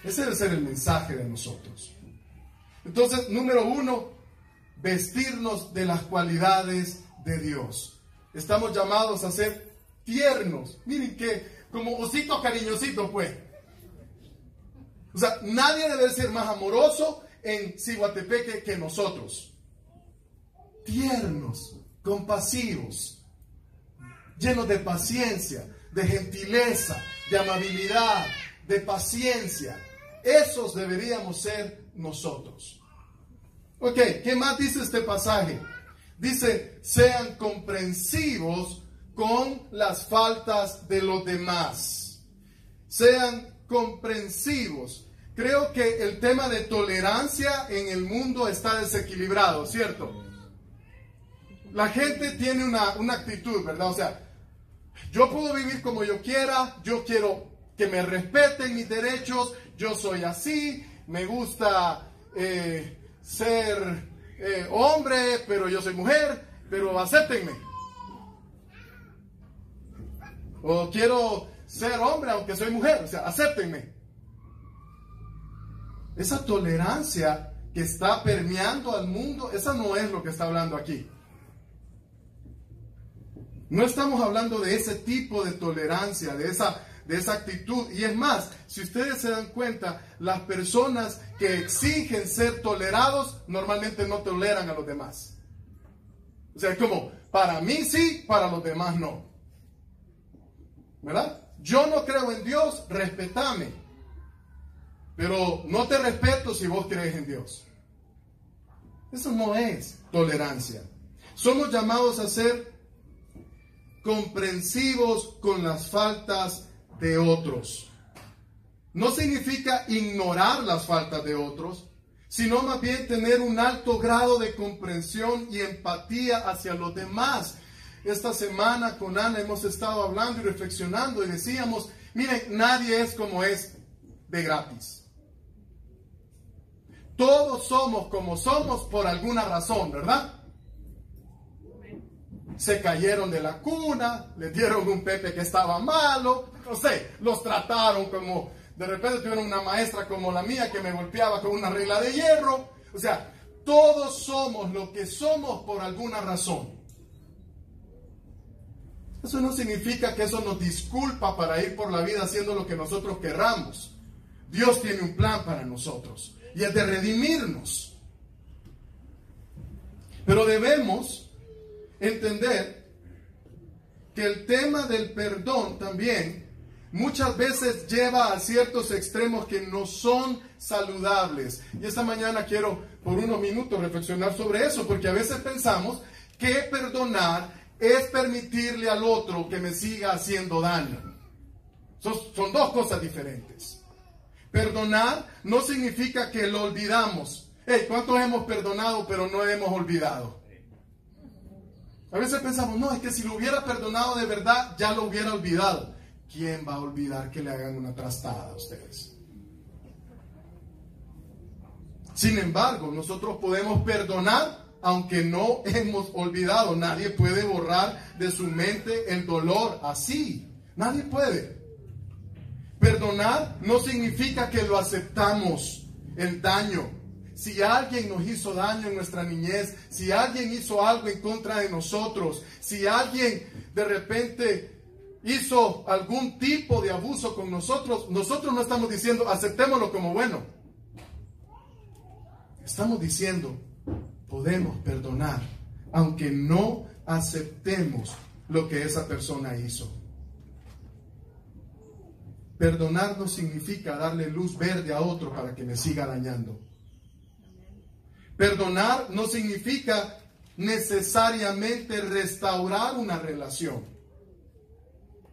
Ese 0.03 0.23
debe 0.23 0.37
ser 0.37 0.51
el 0.53 0.63
mensaje 0.63 1.17
de 1.17 1.25
nosotros. 1.25 1.95
Entonces, 2.85 3.31
número 3.31 3.65
uno, 3.65 4.14
vestirnos 4.85 5.73
de 5.73 5.87
las 5.87 6.03
cualidades 6.03 7.05
de 7.25 7.39
Dios. 7.39 7.99
Estamos 8.35 8.77
llamados 8.77 9.25
a 9.25 9.31
ser 9.31 9.73
tiernos. 10.05 10.79
Miren 10.85 11.17
que 11.17 11.65
como 11.73 11.97
osito 11.97 12.43
cariñosito, 12.43 13.11
pues. 13.11 13.35
O 15.15 15.19
sea, 15.19 15.39
nadie 15.43 15.89
debe 15.89 16.11
ser 16.11 16.29
más 16.29 16.47
amoroso 16.49 17.25
en 17.43 17.79
Ciguatepeque 17.79 18.63
que 18.63 18.77
nosotros. 18.77 19.55
Tiernos, 20.85 21.77
compasivos, 22.03 23.25
llenos 24.39 24.69
de 24.69 24.81
paciencia, 24.81 25.67
de 25.93 26.07
gentileza, 26.07 27.03
de 27.31 27.39
amabilidad, 27.39 28.27
de 28.69 28.81
paciencia. 28.81 29.81
Esos 30.23 30.75
deberíamos 30.75 31.41
ser 31.41 31.87
nosotros. 31.95 32.84
Ok, 33.79 33.99
¿qué 34.23 34.35
más 34.37 34.59
dice 34.59 34.83
este 34.83 35.01
pasaje? 35.01 35.61
Dice, 36.19 36.79
sean 36.83 37.37
comprensivos 37.37 38.83
con 39.15 39.63
las 39.73 40.07
faltas 40.07 40.89
de 40.89 41.03
los 41.03 41.25
demás. 41.25 42.23
Sean 42.89 43.49
comprensivos. 43.67 45.07
Creo 45.35 45.73
que 45.73 46.03
el 46.03 46.21
tema 46.21 46.49
de 46.49 46.61
tolerancia 46.61 47.67
en 47.69 47.89
el 47.89 48.05
mundo 48.05 48.47
está 48.49 48.81
desequilibrado, 48.81 49.67
¿cierto? 49.67 50.25
La 51.73 51.89
gente 51.89 52.33
tiene 52.33 52.65
una, 52.65 52.97
una 52.97 53.15
actitud, 53.15 53.65
¿verdad? 53.65 53.91
O 53.91 53.95
sea, 53.95 54.21
yo 55.11 55.31
puedo 55.31 55.53
vivir 55.55 55.83
como 55.83 56.05
yo 56.05 56.23
quiera, 56.23 56.77
yo 56.85 57.05
quiero 57.05 57.49
que 57.77 57.89
me 57.89 58.03
respeten 58.03 58.77
mis 58.77 58.89
derechos, 58.89 59.55
yo 59.77 59.97
soy 59.97 60.23
así, 60.23 60.87
me 61.09 61.27
gusta 61.27 62.13
eh, 62.37 63.04
ser 63.25 64.05
eh, 64.39 64.69
hombre, 64.71 65.41
pero 65.49 65.69
yo 65.69 65.81
soy 65.81 65.95
mujer, 65.95 66.47
pero 66.69 66.99
acéptenme. 67.01 67.53
O 70.63 70.91
quiero 70.91 71.49
ser 71.67 71.99
hombre 71.99 72.31
aunque 72.31 72.55
soy 72.55 72.71
mujer, 72.71 73.03
o 73.03 73.09
sea, 73.09 73.21
acéptenme. 73.21 73.93
Esa 76.17 76.45
tolerancia 76.45 77.53
que 77.73 77.81
está 77.81 78.23
permeando 78.23 78.95
al 78.97 79.09
mundo, 79.09 79.51
esa 79.53 79.75
no 79.75 79.97
es 79.97 80.11
lo 80.11 80.23
que 80.23 80.31
está 80.31 80.45
hablando 80.45 80.77
aquí. 80.77 81.09
No 83.71 83.85
estamos 83.85 84.21
hablando 84.21 84.61
de 84.61 84.77
ese 84.77 84.95
tipo 84.95 85.45
de 85.45 85.53
tolerancia, 85.53 86.35
de 86.35 86.49
esa, 86.49 86.87
de 87.07 87.17
esa 87.19 87.35
actitud. 87.35 87.91
Y 87.91 88.05
es 88.05 88.15
más, 88.15 88.51
si 88.67 88.83
ustedes 88.83 89.21
se 89.21 89.31
dan 89.31 89.47
cuenta, 89.47 90.05
las 90.19 90.41
personas 90.41 91.21
que 91.39 91.59
exigen 91.59 92.29
ser 92.29 92.63
tolerados 92.63 93.39
normalmente 93.47 94.07
no 94.07 94.19
toleran 94.19 94.69
a 94.71 94.75
los 94.75 94.87
demás. 94.87 95.37
O 96.55 96.59
sea, 96.59 96.71
es 96.71 96.79
como, 96.79 97.11
para 97.31 97.61
mí 97.61 97.85
sí, 97.85 98.25
para 98.27 98.51
los 98.51 98.63
demás 98.63 98.97
no. 98.97 99.25
¿Verdad? 101.03 101.43
Yo 101.61 101.87
no 101.87 102.05
creo 102.05 102.31
en 102.33 102.45
Dios, 102.45 102.85
respetame. 102.89 103.73
Pero 105.17 105.65
no 105.67 105.87
te 105.87 105.99
respeto 105.99 106.55
si 106.55 106.67
vos 106.67 106.87
crees 106.89 107.15
en 107.15 107.27
Dios. 107.27 107.67
Eso 109.13 109.31
no 109.31 109.55
es 109.55 109.99
tolerancia. 110.11 110.83
Somos 111.35 111.71
llamados 111.71 112.19
a 112.19 112.29
ser 112.29 112.73
comprensivos 114.03 115.37
con 115.41 115.63
las 115.63 115.91
faltas 115.91 116.64
de 117.01 117.19
otros. 117.19 117.91
No 118.93 119.11
significa 119.11 119.85
ignorar 119.89 120.63
las 120.63 120.87
faltas 120.87 121.25
de 121.25 121.35
otros, 121.35 121.87
sino 122.29 122.63
más 122.63 122.81
bien 122.81 123.07
tener 123.09 123.41
un 123.41 123.59
alto 123.59 123.99
grado 123.99 124.39
de 124.39 124.55
comprensión 124.55 125.49
y 125.51 125.61
empatía 125.61 126.49
hacia 126.49 126.75
los 126.75 126.95
demás. 126.95 127.57
Esta 128.05 128.33
semana 128.33 128.99
con 128.99 129.19
Ana 129.19 129.41
hemos 129.41 129.65
estado 129.65 130.03
hablando 130.03 130.41
y 130.41 130.45
reflexionando 130.45 131.25
y 131.25 131.29
decíamos, 131.29 131.89
miren, 132.13 132.43
nadie 132.51 133.01
es 133.01 133.15
como 133.15 133.43
es 133.43 133.77
de 134.29 134.43
gratis. 134.43 135.05
Todos 137.17 137.69
somos 137.69 138.09
como 138.09 138.37
somos 138.37 138.83
por 138.85 139.07
alguna 139.07 139.45
razón, 139.45 139.93
¿verdad? 139.93 140.44
Se 142.57 142.81
cayeron 142.81 143.31
de 143.31 143.41
la 143.41 143.59
cuna, 143.59 144.33
le 144.37 144.51
dieron 144.51 144.89
un 144.89 145.03
pepe 145.03 145.33
que 145.33 145.41
estaba 145.41 145.79
malo, 145.79 146.51
no 146.65 146.77
sé, 146.77 147.13
los 147.21 147.43
trataron 147.43 148.07
como, 148.07 148.53
de 148.77 148.87
repente 148.87 149.19
tuvieron 149.19 149.47
una 149.47 149.63
maestra 149.63 150.07
como 150.07 150.33
la 150.33 150.43
mía 150.43 150.71
que 150.71 150.81
me 150.81 150.93
golpeaba 150.93 151.41
con 151.41 151.53
una 151.53 151.71
regla 151.71 152.01
de 152.01 152.13
hierro. 152.13 152.69
O 152.93 152.99
sea, 152.99 153.33
todos 153.65 154.23
somos 154.25 154.71
lo 154.73 154.93
que 154.93 155.07
somos 155.07 155.65
por 155.65 155.81
alguna 155.81 156.21
razón. 156.21 156.69
Eso 159.23 159.41
no 159.41 159.53
significa 159.53 160.15
que 160.15 160.25
eso 160.25 160.41
nos 160.41 160.61
disculpa 160.61 161.37
para 161.37 161.63
ir 161.63 161.75
por 161.75 161.91
la 161.91 162.03
vida 162.03 162.23
haciendo 162.23 162.55
lo 162.55 162.67
que 162.67 162.77
nosotros 162.77 163.19
querramos. 163.19 163.97
Dios 164.51 164.83
tiene 164.83 165.03
un 165.03 165.17
plan 165.17 165.45
para 165.45 165.65
nosotros 165.65 166.37
y 166.55 166.63
es 166.63 166.75
de 166.75 166.85
redimirnos. 166.85 167.97
Pero 170.27 170.45
debemos 170.45 171.24
entender 172.09 172.85
que 174.15 174.25
el 174.25 174.47
tema 174.47 174.87
del 174.87 175.13
perdón 175.13 175.79
también 175.79 176.45
muchas 176.93 177.37
veces 177.37 177.89
lleva 177.89 178.33
a 178.33 178.39
ciertos 178.39 178.93
extremos 178.93 179.47
que 179.47 179.63
no 179.63 179.85
son 179.87 180.41
saludables. 180.59 181.63
Y 181.81 181.87
esta 181.87 182.03
mañana 182.03 182.45
quiero 182.45 182.85
por 183.03 183.19
unos 183.19 183.41
minutos 183.41 183.81
reflexionar 183.81 184.37
sobre 184.37 184.65
eso, 184.65 184.87
porque 184.87 185.09
a 185.09 185.13
veces 185.13 185.39
pensamos 185.39 186.03
que 186.39 186.55
perdonar 186.71 187.53
es 187.79 188.05
permitirle 188.05 188.89
al 188.89 189.03
otro 189.03 189.49
que 189.49 189.59
me 189.59 189.73
siga 189.73 190.13
haciendo 190.13 190.61
daño. 190.61 191.15
Son, 191.99 192.53
dos 192.53 192.73
cosas 192.73 193.01
diferentes. 193.01 193.81
Perdonar 194.51 195.27
no 195.43 195.61
significa 195.63 196.31
que 196.31 196.47
lo 196.47 196.65
olvidamos. 196.65 197.51
Hey, 197.67 197.87
¿Cuántos 197.89 198.21
hemos 198.21 198.45
perdonado 198.45 199.07
pero 199.09 199.27
no 199.27 199.45
hemos 199.45 199.71
olvidado? 199.71 200.44
A 202.15 202.19
veces 202.19 202.41
pensamos, 202.43 202.79
no, 202.79 202.93
es 202.93 203.01
que 203.01 203.11
si 203.11 203.25
lo 203.25 203.35
hubiera 203.35 203.65
perdonado 203.65 204.15
de 204.15 204.25
verdad, 204.25 204.77
ya 204.79 204.93
lo 204.93 205.07
hubiera 205.07 205.35
olvidado. 205.35 205.97
¿Quién 206.33 206.65
va 206.67 206.75
a 206.75 206.79
olvidar 206.79 207.29
que 207.33 207.43
le 207.43 207.51
hagan 207.51 207.77
una 207.77 207.93
trastada 207.93 208.51
a 208.51 208.55
ustedes? 208.55 209.17
Sin 212.15 212.39
embargo, 212.39 212.93
nosotros 212.93 213.39
podemos 213.39 213.83
perdonar 213.83 214.65
aunque 214.81 215.25
no 215.25 215.63
hemos 215.65 216.11
olvidado. 216.15 216.77
Nadie 216.77 217.11
puede 217.11 217.43
borrar 217.43 218.15
de 218.17 218.31
su 218.31 218.45
mente 218.45 219.13
el 219.13 219.27
dolor 219.27 219.81
así. 219.83 220.49
Nadie 220.77 221.03
puede. 221.03 221.61
Perdonar 222.79 223.57
no 223.61 223.81
significa 223.81 224.51
que 224.51 224.63
lo 224.63 224.79
aceptamos, 224.79 225.89
el 226.17 226.41
daño, 226.41 226.89
si 227.35 227.63
alguien 227.63 228.09
nos 228.09 228.27
hizo 228.27 228.55
daño 228.55 228.89
en 228.89 228.97
nuestra 228.97 229.25
niñez, 229.25 229.75
si 229.91 230.13
alguien 230.13 230.53
hizo 230.53 230.85
algo 230.85 231.09
en 231.09 231.21
contra 231.21 231.59
de 231.59 231.69
nosotros, 231.69 232.43
si 232.61 232.87
alguien 232.87 233.47
de 233.75 233.85
repente 233.85 234.83
hizo 235.25 235.89
algún 235.89 236.39
tipo 236.39 236.81
de 236.81 236.91
abuso 236.91 237.35
con 237.35 237.51
nosotros, 237.51 238.11
nosotros 238.11 238.55
no 238.55 238.63
estamos 238.63 238.89
diciendo 238.91 239.29
aceptémoslo 239.29 239.91
como 239.91 240.13
bueno. 240.13 240.43
Estamos 242.65 243.01
diciendo 243.01 243.59
podemos 244.29 244.77
perdonar, 244.79 245.43
aunque 245.93 246.31
no 246.31 246.87
aceptemos 247.07 248.15
lo 248.49 248.69
que 248.69 248.83
esa 248.83 249.07
persona 249.07 249.57
hizo. 249.57 249.91
Perdonar 252.59 253.19
no 253.19 253.27
significa 253.27 253.97
darle 253.97 254.29
luz 254.31 254.57
verde 254.57 254.93
a 254.95 255.01
otro 255.01 255.35
para 255.35 255.55
que 255.55 255.65
me 255.65 255.77
siga 255.77 256.07
dañando. 256.07 256.64
Perdonar 258.37 259.07
no 259.11 259.27
significa 259.27 260.19
necesariamente 260.57 262.01
restaurar 262.01 262.97
una 262.97 263.19
relación. 263.19 263.85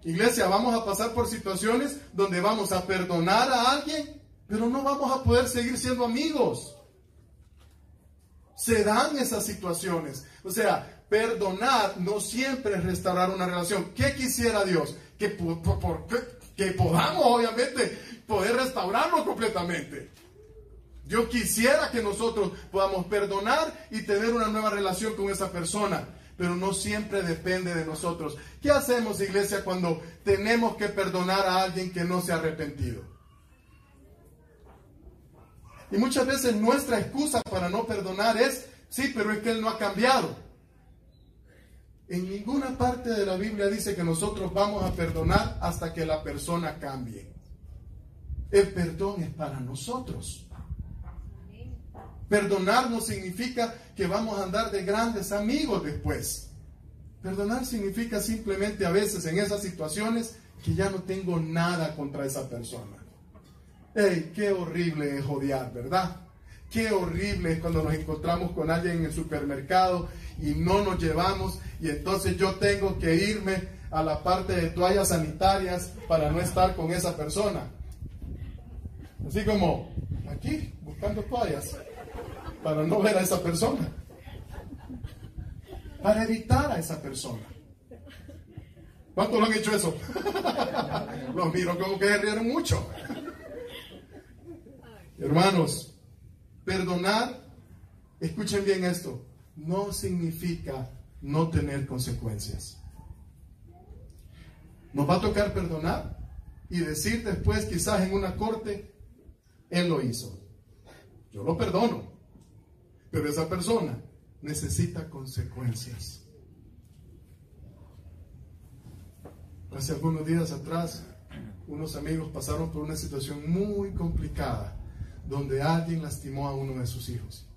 Iglesia, 0.04 0.48
vamos 0.48 0.74
a 0.74 0.84
pasar 0.84 1.14
por 1.14 1.28
situaciones 1.28 1.98
donde 2.14 2.42
vamos 2.42 2.72
a 2.72 2.86
perdonar 2.86 3.50
a 3.52 3.72
alguien, 3.72 4.22
pero 4.48 4.68
no 4.68 4.82
vamos 4.82 5.12
a 5.12 5.24
poder 5.24 5.48
seguir 5.48 5.78
siendo 5.78 6.06
amigos. 6.06 6.76
Se 8.56 8.84
dan 8.84 9.18
esas 9.18 9.46
situaciones. 9.46 10.26
O 10.44 10.52
sea, 10.52 11.04
perdonar 11.08 11.96
no 12.00 12.20
siempre 12.20 12.76
es 12.76 12.84
restaurar 12.84 13.30
una 13.30 13.46
relación. 13.46 13.92
¿Qué 13.96 14.16
quisiera 14.16 14.64
Dios? 14.64 14.96
Que, 15.18 15.38
que 16.56 16.72
podamos, 16.72 17.26
obviamente, 17.26 18.00
poder 18.28 18.56
restaurarlo 18.56 19.24
completamente. 19.24 20.12
Yo 21.06 21.28
quisiera 21.30 21.92
que 21.92 22.02
nosotros 22.02 22.52
podamos 22.72 23.06
perdonar 23.08 23.88
y 23.90 24.04
tener 24.04 24.34
una 24.34 24.48
nueva 24.48 24.70
relación 24.70 25.16
con 25.16 25.30
esa 25.30 25.52
persona, 25.52 26.08
pero 26.38 26.56
no 26.56 26.74
siempre 26.74 27.24
depende 27.24 27.74
de 27.74 27.86
nosotros. 27.86 28.38
¿Qué 28.62 28.72
hacemos, 28.72 29.20
iglesia, 29.20 29.64
cuando 29.64 30.02
tenemos 30.24 30.76
que 30.78 30.88
perdonar 30.88 31.46
a 31.46 31.64
alguien 31.64 31.92
que 31.92 32.04
no 32.04 32.22
se 32.22 32.32
ha 32.32 32.36
arrepentido? 32.36 33.04
Y 35.92 35.98
muchas 35.98 36.26
veces 36.26 36.56
nuestra 36.56 37.00
excusa 37.00 37.42
para 37.42 37.70
no 37.70 37.86
perdonar 37.86 38.38
es, 38.38 38.68
sí, 38.90 39.12
pero 39.14 39.32
es 39.32 39.40
que 39.40 39.52
él 39.52 39.62
no 39.62 39.70
ha 39.70 39.78
cambiado. 39.78 40.36
En 42.08 42.30
ninguna 42.30 42.78
parte 42.78 43.10
de 43.10 43.26
la 43.26 43.36
Biblia 43.36 43.68
dice 43.68 43.96
que 43.96 44.04
nosotros 44.04 44.54
vamos 44.54 44.84
a 44.84 44.94
perdonar 44.94 45.58
hasta 45.62 45.94
que 45.94 46.06
la 46.06 46.24
persona 46.24 46.78
cambie. 46.78 47.30
El 48.52 48.74
perdón 48.74 49.24
es 49.24 49.30
para 49.30 49.60
nosotros. 49.60 50.46
Perdonar 52.32 52.90
no 52.90 53.02
significa 53.02 53.74
que 53.94 54.08
vamos 54.08 54.40
a 54.40 54.44
andar 54.44 54.72
de 54.72 54.86
grandes 54.86 55.34
amigos 55.34 55.84
después. 55.84 56.48
Perdonar 57.22 57.66
significa 57.66 58.22
simplemente 58.22 58.86
a 58.86 58.90
veces 58.90 59.26
en 59.26 59.38
esas 59.38 59.62
situaciones 59.62 60.36
que 60.64 60.74
ya 60.74 60.90
no 60.90 61.00
tengo 61.00 61.42
nada 61.42 61.94
contra 61.94 62.26
esa 62.26 62.50
persona. 62.50 62.96
¡Ey! 63.94 64.32
Qué 64.34 64.50
horrible 64.50 65.18
es 65.18 65.26
odiar, 65.26 65.74
¿verdad? 65.74 66.22
Qué 66.72 66.90
horrible 66.94 67.52
es 67.52 67.60
cuando 67.60 67.84
nos 67.84 67.94
encontramos 67.96 68.54
con 68.54 68.72
alguien 68.72 69.00
en 69.00 69.06
el 69.08 69.14
supermercado 69.14 70.08
y 70.42 70.52
no 70.52 70.86
nos 70.86 71.04
llevamos 71.04 71.60
y 71.82 71.90
entonces 71.90 72.38
yo 72.38 72.56
tengo 72.56 72.98
que 72.98 73.14
irme 73.14 73.68
a 73.92 74.02
la 74.04 74.24
parte 74.24 74.54
de 74.54 74.70
toallas 74.70 75.10
sanitarias 75.10 75.92
para 76.08 76.32
no 76.32 76.40
estar 76.40 76.78
con 76.78 76.94
esa 76.94 77.18
persona. 77.18 77.64
Así 79.28 79.44
como 79.44 79.94
aquí, 80.30 80.74
buscando 80.82 81.22
toallas 81.24 81.76
para 82.64 82.84
no 82.84 83.02
ver 83.02 83.18
a 83.18 83.22
esa 83.22 83.42
persona, 83.42 83.90
para 86.02 86.24
evitar 86.24 86.72
a 86.72 86.80
esa 86.80 87.02
persona. 87.02 87.44
¿Cuántos 89.14 89.40
lo 89.40 89.46
han 89.46 89.54
hecho 89.54 89.76
eso? 89.76 89.94
Los 91.36 91.54
miro 91.54 91.78
como 91.78 92.00
que 92.00 92.18
rieron 92.18 92.48
mucho. 92.48 92.88
Hermanos, 95.20 95.94
perdonar, 96.66 97.42
escuchen 98.20 98.66
bien 98.66 98.86
esto, 98.86 99.26
no 99.56 99.92
significa 99.92 100.90
no 101.22 101.50
tener 101.50 101.86
consecuencias. 101.86 102.78
Nos 104.94 105.10
va 105.10 105.16
a 105.16 105.22
tocar 105.22 105.54
perdonar 105.54 106.18
y 106.70 106.80
decir 106.80 107.24
después, 107.24 107.66
quizás 107.66 108.02
en 108.02 108.14
una 108.14 108.36
corte, 108.36 108.94
Él 109.70 109.90
lo 109.90 110.02
hizo. 110.02 110.40
Yo 111.32 111.44
lo 111.44 111.58
perdono. 111.58 112.11
Pero 113.12 113.30
esa 113.30 113.48
persona 113.50 114.02
necesita 114.42 115.10
consecuencias. 115.10 116.26
Hace 119.76 119.92
algunos 119.94 120.26
días 120.26 120.52
atrás, 120.52 121.06
unos 121.68 121.96
amigos 121.96 122.32
pasaron 122.34 122.72
por 122.72 122.84
una 122.84 122.96
situación 122.96 123.50
muy 123.50 123.94
complicada 123.94 124.78
donde 125.28 125.62
alguien 125.62 126.02
lastimó 126.02 126.48
a 126.48 126.56
uno 126.56 126.80
de 126.80 126.88
sus 126.88 127.10
hijos. 127.10 127.48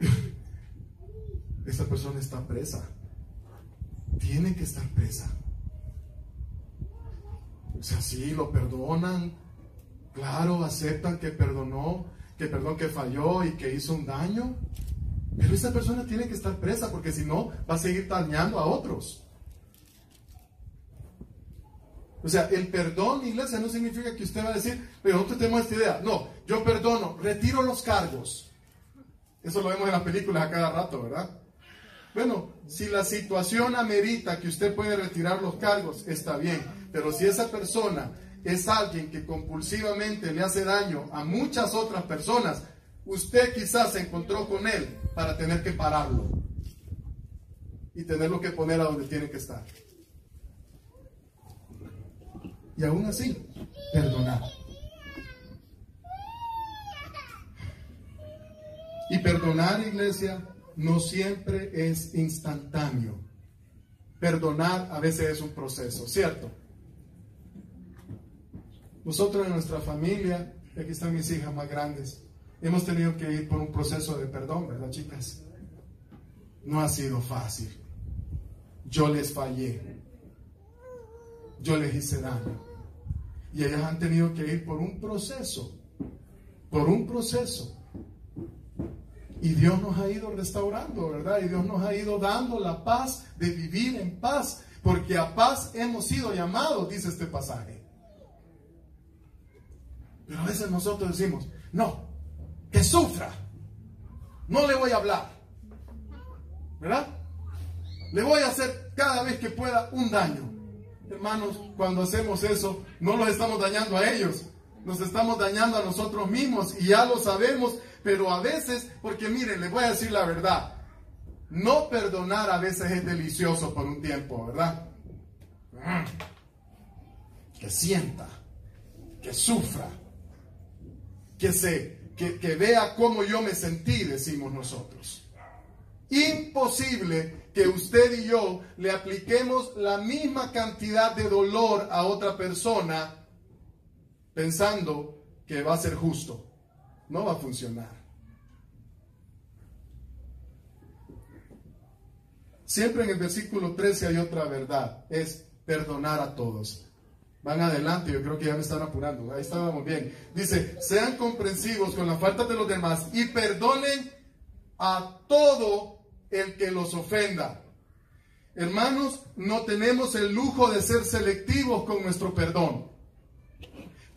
Esa 1.66 1.84
persona 1.86 2.20
está 2.20 2.46
presa. 2.46 2.88
Tiene 4.18 4.54
que 4.54 4.64
estar 4.64 4.86
presa. 4.90 5.34
O 7.78 7.82
sea, 7.82 8.00
sí, 8.00 8.32
lo 8.32 8.50
perdonan. 8.50 9.32
Claro, 10.12 10.64
aceptan 10.64 11.18
que 11.18 11.28
perdonó, 11.28 12.06
que 12.38 12.46
perdón, 12.46 12.76
que 12.76 12.88
falló 12.88 13.44
y 13.44 13.52
que 13.52 13.74
hizo 13.74 13.94
un 13.94 14.06
daño. 14.06 14.56
Pero 15.38 15.54
esa 15.54 15.72
persona 15.72 16.06
tiene 16.06 16.26
que 16.26 16.34
estar 16.34 16.56
presa 16.56 16.90
porque 16.90 17.12
si 17.12 17.24
no 17.24 17.52
va 17.68 17.74
a 17.74 17.78
seguir 17.78 18.08
dañando 18.08 18.58
a 18.58 18.66
otros. 18.66 19.22
O 22.22 22.28
sea, 22.28 22.48
el 22.48 22.68
perdón, 22.68 23.26
iglesia, 23.26 23.60
no 23.60 23.68
significa 23.68 24.16
que 24.16 24.24
usted 24.24 24.44
va 24.44 24.48
a 24.48 24.54
decir, 24.54 24.88
pero 25.02 25.16
nosotros 25.16 25.38
tenemos 25.38 25.60
esta 25.60 25.74
idea. 25.76 26.00
No, 26.02 26.28
yo 26.46 26.64
perdono, 26.64 27.18
retiro 27.22 27.62
los 27.62 27.82
cargos. 27.82 28.50
Eso 29.42 29.62
lo 29.62 29.68
vemos 29.68 29.86
en 29.86 29.92
las 29.92 30.02
películas 30.02 30.44
a 30.44 30.50
cada 30.50 30.70
rato, 30.72 31.02
¿verdad? 31.02 31.30
Bueno, 32.14 32.50
si 32.66 32.88
la 32.88 33.04
situación 33.04 33.76
amerita 33.76 34.40
que 34.40 34.48
usted 34.48 34.74
puede 34.74 34.96
retirar 34.96 35.40
los 35.40 35.56
cargos, 35.56 36.08
está 36.08 36.36
bien. 36.36 36.60
Pero 36.96 37.12
si 37.12 37.26
esa 37.26 37.50
persona 37.50 38.10
es 38.42 38.66
alguien 38.68 39.10
que 39.10 39.26
compulsivamente 39.26 40.32
le 40.32 40.40
hace 40.40 40.64
daño 40.64 41.04
a 41.12 41.24
muchas 41.24 41.74
otras 41.74 42.04
personas, 42.04 42.62
usted 43.04 43.52
quizás 43.52 43.92
se 43.92 44.00
encontró 44.00 44.48
con 44.48 44.66
él 44.66 44.98
para 45.14 45.36
tener 45.36 45.62
que 45.62 45.72
pararlo 45.72 46.30
y 47.94 48.02
tenerlo 48.04 48.40
que 48.40 48.48
poner 48.48 48.80
a 48.80 48.84
donde 48.84 49.06
tiene 49.08 49.28
que 49.28 49.36
estar. 49.36 49.62
Y 52.78 52.84
aún 52.84 53.04
así, 53.04 53.46
perdonar. 53.92 54.40
Y 59.10 59.18
perdonar, 59.18 59.86
iglesia, 59.86 60.48
no 60.76 60.98
siempre 60.98 61.90
es 61.90 62.14
instantáneo. 62.14 63.20
Perdonar 64.18 64.88
a 64.90 64.98
veces 64.98 65.28
es 65.28 65.40
un 65.42 65.50
proceso, 65.50 66.08
¿cierto? 66.08 66.50
Nosotros 69.06 69.46
en 69.46 69.52
nuestra 69.52 69.80
familia, 69.80 70.52
aquí 70.76 70.90
están 70.90 71.14
mis 71.14 71.30
hijas 71.30 71.54
más 71.54 71.70
grandes, 71.70 72.24
hemos 72.60 72.84
tenido 72.84 73.16
que 73.16 73.32
ir 73.32 73.48
por 73.48 73.60
un 73.60 73.70
proceso 73.70 74.18
de 74.18 74.26
perdón, 74.26 74.66
¿verdad, 74.66 74.90
chicas? 74.90 75.44
No 76.64 76.80
ha 76.80 76.88
sido 76.88 77.20
fácil. 77.20 77.70
Yo 78.84 79.06
les 79.06 79.32
fallé. 79.32 79.80
Yo 81.62 81.76
les 81.76 81.94
hice 81.94 82.20
daño. 82.20 82.60
Y 83.54 83.62
ellas 83.62 83.84
han 83.84 84.00
tenido 84.00 84.34
que 84.34 84.42
ir 84.42 84.64
por 84.64 84.78
un 84.78 84.98
proceso, 84.98 85.78
por 86.68 86.88
un 86.88 87.06
proceso. 87.06 87.76
Y 89.40 89.50
Dios 89.50 89.80
nos 89.80 89.96
ha 89.98 90.10
ido 90.10 90.34
restaurando, 90.34 91.10
¿verdad? 91.10 91.42
Y 91.44 91.48
Dios 91.48 91.64
nos 91.64 91.80
ha 91.82 91.94
ido 91.94 92.18
dando 92.18 92.58
la 92.58 92.82
paz 92.82 93.26
de 93.38 93.50
vivir 93.50 94.00
en 94.00 94.18
paz, 94.18 94.64
porque 94.82 95.16
a 95.16 95.32
paz 95.32 95.76
hemos 95.76 96.08
sido 96.08 96.34
llamados, 96.34 96.88
dice 96.88 97.06
este 97.06 97.26
pasaje. 97.26 97.75
Pero 100.26 100.40
a 100.40 100.44
veces 100.44 100.70
nosotros 100.70 101.16
decimos, 101.16 101.46
no, 101.72 102.08
que 102.70 102.82
sufra, 102.82 103.30
no 104.48 104.66
le 104.66 104.74
voy 104.74 104.90
a 104.90 104.96
hablar, 104.96 105.30
¿verdad? 106.80 107.06
Le 108.12 108.22
voy 108.22 108.42
a 108.42 108.48
hacer 108.48 108.92
cada 108.94 109.22
vez 109.22 109.38
que 109.38 109.50
pueda 109.50 109.88
un 109.92 110.10
daño. 110.10 110.52
Hermanos, 111.10 111.60
cuando 111.76 112.02
hacemos 112.02 112.42
eso, 112.42 112.84
no 113.00 113.16
los 113.16 113.28
estamos 113.28 113.60
dañando 113.60 113.96
a 113.96 114.10
ellos, 114.10 114.46
nos 114.84 115.00
estamos 115.00 115.38
dañando 115.38 115.76
a 115.78 115.82
nosotros 115.82 116.28
mismos 116.30 116.74
y 116.80 116.86
ya 116.86 117.04
lo 117.04 117.18
sabemos, 117.18 117.74
pero 118.02 118.30
a 118.30 118.40
veces, 118.40 118.88
porque 119.02 119.28
miren, 119.28 119.60
les 119.60 119.70
voy 119.70 119.84
a 119.84 119.90
decir 119.90 120.10
la 120.10 120.24
verdad, 120.24 120.74
no 121.50 121.88
perdonar 121.88 122.50
a 122.50 122.58
veces 122.58 122.90
es 122.90 123.06
delicioso 123.06 123.72
por 123.72 123.86
un 123.86 124.02
tiempo, 124.02 124.46
¿verdad? 124.46 124.88
Mm. 125.72 127.58
Que 127.58 127.70
sienta, 127.70 128.28
que 129.22 129.32
sufra, 129.32 129.88
que, 131.38 131.52
se, 131.52 132.12
que, 132.16 132.38
que 132.38 132.54
vea 132.56 132.94
cómo 132.94 133.24
yo 133.24 133.42
me 133.42 133.54
sentí, 133.54 134.04
decimos 134.04 134.52
nosotros. 134.52 135.22
Imposible 136.08 137.46
que 137.52 137.66
usted 137.66 138.20
y 138.20 138.24
yo 138.28 138.62
le 138.76 138.90
apliquemos 138.90 139.76
la 139.76 139.98
misma 139.98 140.52
cantidad 140.52 141.16
de 141.16 141.28
dolor 141.28 141.88
a 141.90 142.04
otra 142.04 142.36
persona 142.36 143.26
pensando 144.34 145.24
que 145.46 145.62
va 145.62 145.74
a 145.74 145.78
ser 145.78 145.94
justo. 145.94 146.44
No 147.08 147.24
va 147.24 147.32
a 147.32 147.36
funcionar. 147.36 147.90
Siempre 152.64 153.04
en 153.04 153.10
el 153.10 153.18
versículo 153.18 153.74
13 153.74 154.08
hay 154.08 154.16
otra 154.18 154.44
verdad, 154.44 155.06
es 155.08 155.46
perdonar 155.64 156.20
a 156.20 156.34
todos. 156.34 156.85
Van 157.46 157.60
adelante, 157.60 158.10
yo 158.10 158.20
creo 158.22 158.36
que 158.36 158.46
ya 158.46 158.54
me 158.54 158.62
están 158.62 158.82
apurando. 158.82 159.32
Ahí 159.32 159.42
estábamos 159.42 159.84
bien. 159.84 160.12
Dice, 160.34 160.76
sean 160.82 161.16
comprensivos 161.16 161.94
con 161.94 162.08
la 162.08 162.16
falta 162.16 162.42
de 162.42 162.54
los 162.54 162.66
demás 162.66 163.06
y 163.12 163.26
perdonen 163.26 164.12
a 164.80 165.20
todo 165.28 166.00
el 166.28 166.56
que 166.56 166.72
los 166.72 166.92
ofenda. 166.92 167.62
Hermanos, 168.56 169.20
no 169.36 169.60
tenemos 169.60 170.16
el 170.16 170.34
lujo 170.34 170.72
de 170.72 170.82
ser 170.82 171.04
selectivos 171.04 171.84
con 171.84 172.02
nuestro 172.02 172.34
perdón. 172.34 172.90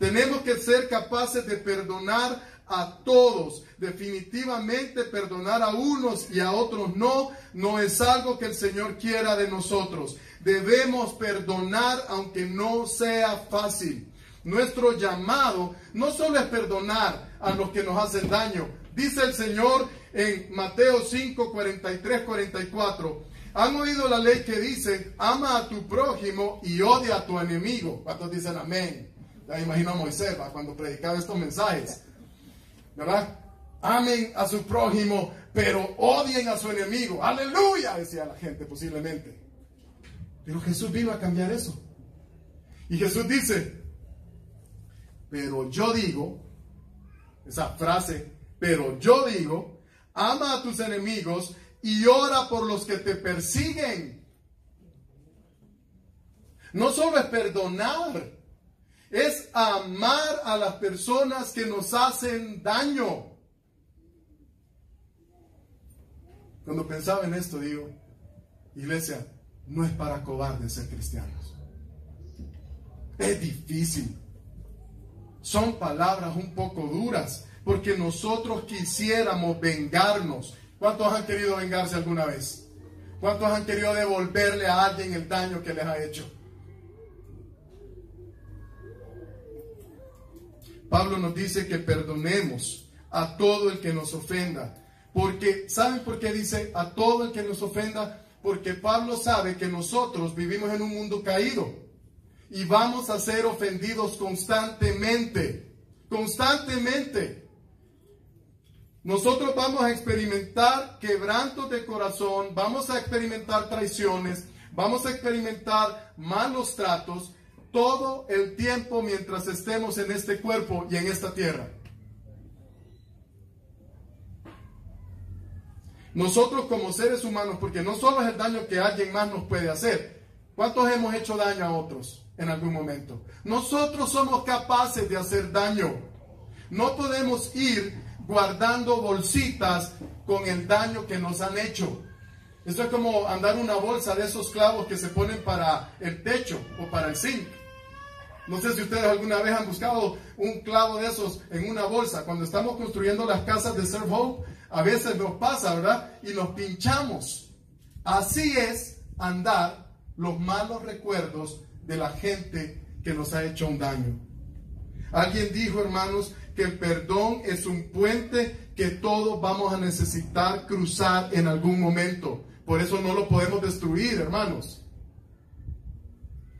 Tenemos 0.00 0.40
que 0.40 0.56
ser 0.56 0.88
capaces 0.88 1.46
de 1.46 1.56
perdonar 1.56 2.49
a 2.70 2.98
todos. 3.04 3.64
Definitivamente 3.76 5.04
perdonar 5.04 5.62
a 5.62 5.70
unos 5.70 6.30
y 6.30 6.40
a 6.40 6.52
otros 6.52 6.96
no, 6.96 7.30
no 7.52 7.80
es 7.80 8.00
algo 8.00 8.38
que 8.38 8.46
el 8.46 8.54
Señor 8.54 8.96
quiera 8.96 9.36
de 9.36 9.48
nosotros. 9.48 10.16
Debemos 10.40 11.14
perdonar 11.14 12.04
aunque 12.08 12.46
no 12.46 12.86
sea 12.86 13.36
fácil. 13.50 14.10
Nuestro 14.44 14.96
llamado 14.96 15.74
no 15.92 16.12
solo 16.12 16.38
es 16.38 16.46
perdonar 16.46 17.36
a 17.40 17.50
los 17.50 17.70
que 17.70 17.82
nos 17.82 18.02
hacen 18.02 18.30
daño. 18.30 18.68
Dice 18.94 19.22
el 19.24 19.34
Señor 19.34 19.88
en 20.12 20.54
Mateo 20.54 21.02
5, 21.02 21.52
43, 21.52 22.22
44. 22.22 23.24
Han 23.52 23.76
oído 23.76 24.08
la 24.08 24.18
ley 24.18 24.44
que 24.44 24.60
dice, 24.60 25.14
ama 25.18 25.58
a 25.58 25.68
tu 25.68 25.86
prójimo 25.88 26.60
y 26.62 26.80
odia 26.80 27.16
a 27.16 27.26
tu 27.26 27.38
enemigo. 27.38 28.02
¿Cuántos 28.04 28.30
dicen 28.30 28.56
amén? 28.56 29.10
Imagino 29.58 29.90
a 29.90 29.94
Moisés 29.94 30.36
cuando 30.52 30.76
predicaba 30.76 31.18
estos 31.18 31.36
mensajes. 31.36 32.02
¿Verdad? 33.00 33.34
Amen 33.80 34.30
a 34.36 34.46
su 34.46 34.62
prójimo, 34.64 35.32
pero 35.54 35.82
odien 35.96 36.48
a 36.48 36.58
su 36.58 36.70
enemigo. 36.70 37.24
Aleluya, 37.24 37.96
decía 37.96 38.26
la 38.26 38.34
gente 38.34 38.66
posiblemente. 38.66 39.40
Pero 40.44 40.60
Jesús 40.60 40.92
vino 40.92 41.10
a 41.10 41.18
cambiar 41.18 41.50
eso. 41.50 41.82
Y 42.90 42.98
Jesús 42.98 43.26
dice, 43.26 43.82
pero 45.30 45.70
yo 45.70 45.94
digo, 45.94 46.42
esa 47.46 47.70
frase, 47.70 48.32
pero 48.58 48.98
yo 48.98 49.26
digo, 49.26 49.80
ama 50.12 50.58
a 50.58 50.62
tus 50.62 50.78
enemigos 50.80 51.56
y 51.80 52.04
ora 52.04 52.50
por 52.50 52.66
los 52.66 52.84
que 52.84 52.98
te 52.98 53.14
persiguen. 53.14 54.26
No 56.74 56.90
solo 56.90 57.16
es 57.16 57.24
perdonar, 57.24 58.39
es 59.10 59.48
amar 59.52 60.40
a 60.44 60.56
las 60.56 60.74
personas 60.74 61.50
que 61.52 61.66
nos 61.66 61.92
hacen 61.92 62.62
daño. 62.62 63.26
Cuando 66.64 66.86
pensaba 66.86 67.24
en 67.24 67.34
esto, 67.34 67.58
digo, 67.58 67.90
iglesia, 68.76 69.26
no 69.66 69.84
es 69.84 69.90
para 69.92 70.22
cobardes 70.22 70.74
ser 70.74 70.88
cristianos. 70.88 71.54
Es 73.18 73.40
difícil. 73.40 74.16
Son 75.42 75.78
palabras 75.78 76.36
un 76.36 76.54
poco 76.54 76.86
duras, 76.86 77.46
porque 77.64 77.98
nosotros 77.98 78.64
quisiéramos 78.64 79.60
vengarnos. 79.60 80.56
¿Cuántos 80.78 81.12
han 81.12 81.26
querido 81.26 81.56
vengarse 81.56 81.96
alguna 81.96 82.26
vez? 82.26 82.68
¿Cuántos 83.20 83.48
han 83.48 83.66
querido 83.66 83.92
devolverle 83.92 84.66
a 84.66 84.84
alguien 84.84 85.12
el 85.14 85.28
daño 85.28 85.62
que 85.62 85.74
les 85.74 85.84
ha 85.84 86.02
hecho? 86.02 86.39
Pablo 90.90 91.16
nos 91.18 91.34
dice 91.34 91.66
que 91.66 91.78
perdonemos 91.78 92.84
a 93.10 93.36
todo 93.36 93.70
el 93.70 93.80
que 93.80 93.94
nos 93.94 94.12
ofenda. 94.12 94.76
Porque, 95.14 95.68
¿saben 95.68 96.00
por 96.00 96.18
qué 96.18 96.32
dice 96.32 96.70
a 96.74 96.90
todo 96.90 97.24
el 97.24 97.32
que 97.32 97.42
nos 97.42 97.62
ofenda? 97.62 98.26
Porque 98.42 98.74
Pablo 98.74 99.16
sabe 99.16 99.56
que 99.56 99.68
nosotros 99.68 100.34
vivimos 100.34 100.72
en 100.72 100.82
un 100.82 100.90
mundo 100.90 101.22
caído 101.22 101.72
y 102.50 102.64
vamos 102.64 103.08
a 103.08 103.20
ser 103.20 103.46
ofendidos 103.46 104.16
constantemente, 104.16 105.72
constantemente. 106.08 107.48
Nosotros 109.02 109.54
vamos 109.54 109.82
a 109.82 109.90
experimentar 109.92 110.98
quebrantos 110.98 111.70
de 111.70 111.86
corazón, 111.86 112.48
vamos 112.54 112.90
a 112.90 112.98
experimentar 112.98 113.68
traiciones, 113.68 114.44
vamos 114.72 115.06
a 115.06 115.10
experimentar 115.10 116.12
malos 116.16 116.76
tratos, 116.76 117.32
todo 117.72 118.26
el 118.28 118.56
tiempo 118.56 119.02
mientras 119.02 119.46
estemos 119.46 119.98
en 119.98 120.10
este 120.12 120.40
cuerpo 120.40 120.86
y 120.90 120.96
en 120.96 121.06
esta 121.06 121.32
tierra. 121.32 121.68
Nosotros 126.12 126.64
como 126.64 126.92
seres 126.92 127.24
humanos, 127.24 127.56
porque 127.60 127.82
no 127.82 127.94
solo 127.94 128.22
es 128.22 128.28
el 128.28 128.36
daño 128.36 128.66
que 128.66 128.80
alguien 128.80 129.12
más 129.12 129.30
nos 129.30 129.44
puede 129.44 129.70
hacer, 129.70 130.22
¿cuántos 130.56 130.90
hemos 130.90 131.14
hecho 131.14 131.36
daño 131.36 131.64
a 131.64 131.72
otros 131.72 132.26
en 132.36 132.48
algún 132.48 132.72
momento? 132.72 133.22
Nosotros 133.44 134.10
somos 134.10 134.42
capaces 134.44 135.08
de 135.08 135.16
hacer 135.16 135.52
daño. 135.52 135.94
No 136.68 136.96
podemos 136.96 137.54
ir 137.54 137.94
guardando 138.26 139.00
bolsitas 139.00 139.92
con 140.26 140.46
el 140.48 140.66
daño 140.66 141.06
que 141.06 141.18
nos 141.18 141.40
han 141.40 141.56
hecho. 141.58 142.02
Esto 142.64 142.82
es 142.82 142.88
como 142.90 143.26
andar 143.26 143.56
una 143.56 143.74
bolsa 143.74 144.14
de 144.14 144.24
esos 144.24 144.50
clavos 144.50 144.86
que 144.86 144.96
se 144.96 145.08
ponen 145.08 145.42
para 145.42 145.92
el 146.00 146.22
techo 146.22 146.60
o 146.80 146.90
para 146.90 147.08
el 147.08 147.16
zinc. 147.16 147.46
No 148.50 148.60
sé 148.60 148.74
si 148.74 148.82
ustedes 148.82 149.04
alguna 149.04 149.40
vez 149.42 149.54
han 149.54 149.68
buscado 149.68 150.18
un 150.36 150.60
clavo 150.62 150.98
de 150.98 151.06
esos 151.06 151.40
en 151.52 151.70
una 151.70 151.84
bolsa. 151.84 152.24
Cuando 152.24 152.44
estamos 152.44 152.76
construyendo 152.76 153.24
las 153.24 153.42
casas 153.42 153.76
de 153.76 153.86
Serve 153.86 154.08
Hope, 154.10 154.44
a 154.70 154.82
veces 154.82 155.14
nos 155.14 155.36
pasa, 155.36 155.76
¿verdad? 155.76 156.18
Y 156.24 156.32
nos 156.32 156.48
pinchamos. 156.48 157.54
Así 158.02 158.58
es 158.58 159.02
andar 159.18 159.92
los 160.16 160.40
malos 160.40 160.82
recuerdos 160.82 161.60
de 161.84 161.96
la 161.96 162.10
gente 162.10 162.84
que 163.04 163.14
nos 163.14 163.32
ha 163.34 163.44
hecho 163.44 163.68
un 163.68 163.78
daño. 163.78 164.18
Alguien 165.12 165.52
dijo, 165.52 165.80
hermanos, 165.80 166.34
que 166.56 166.64
el 166.64 166.76
perdón 166.76 167.42
es 167.44 167.66
un 167.66 167.92
puente 167.92 168.72
que 168.74 168.88
todos 168.88 169.40
vamos 169.40 169.72
a 169.72 169.76
necesitar 169.76 170.66
cruzar 170.66 171.32
en 171.32 171.46
algún 171.46 171.80
momento. 171.80 172.44
Por 172.66 172.80
eso 172.80 173.00
no 173.00 173.14
lo 173.14 173.28
podemos 173.28 173.62
destruir, 173.62 174.14
hermanos 174.14 174.79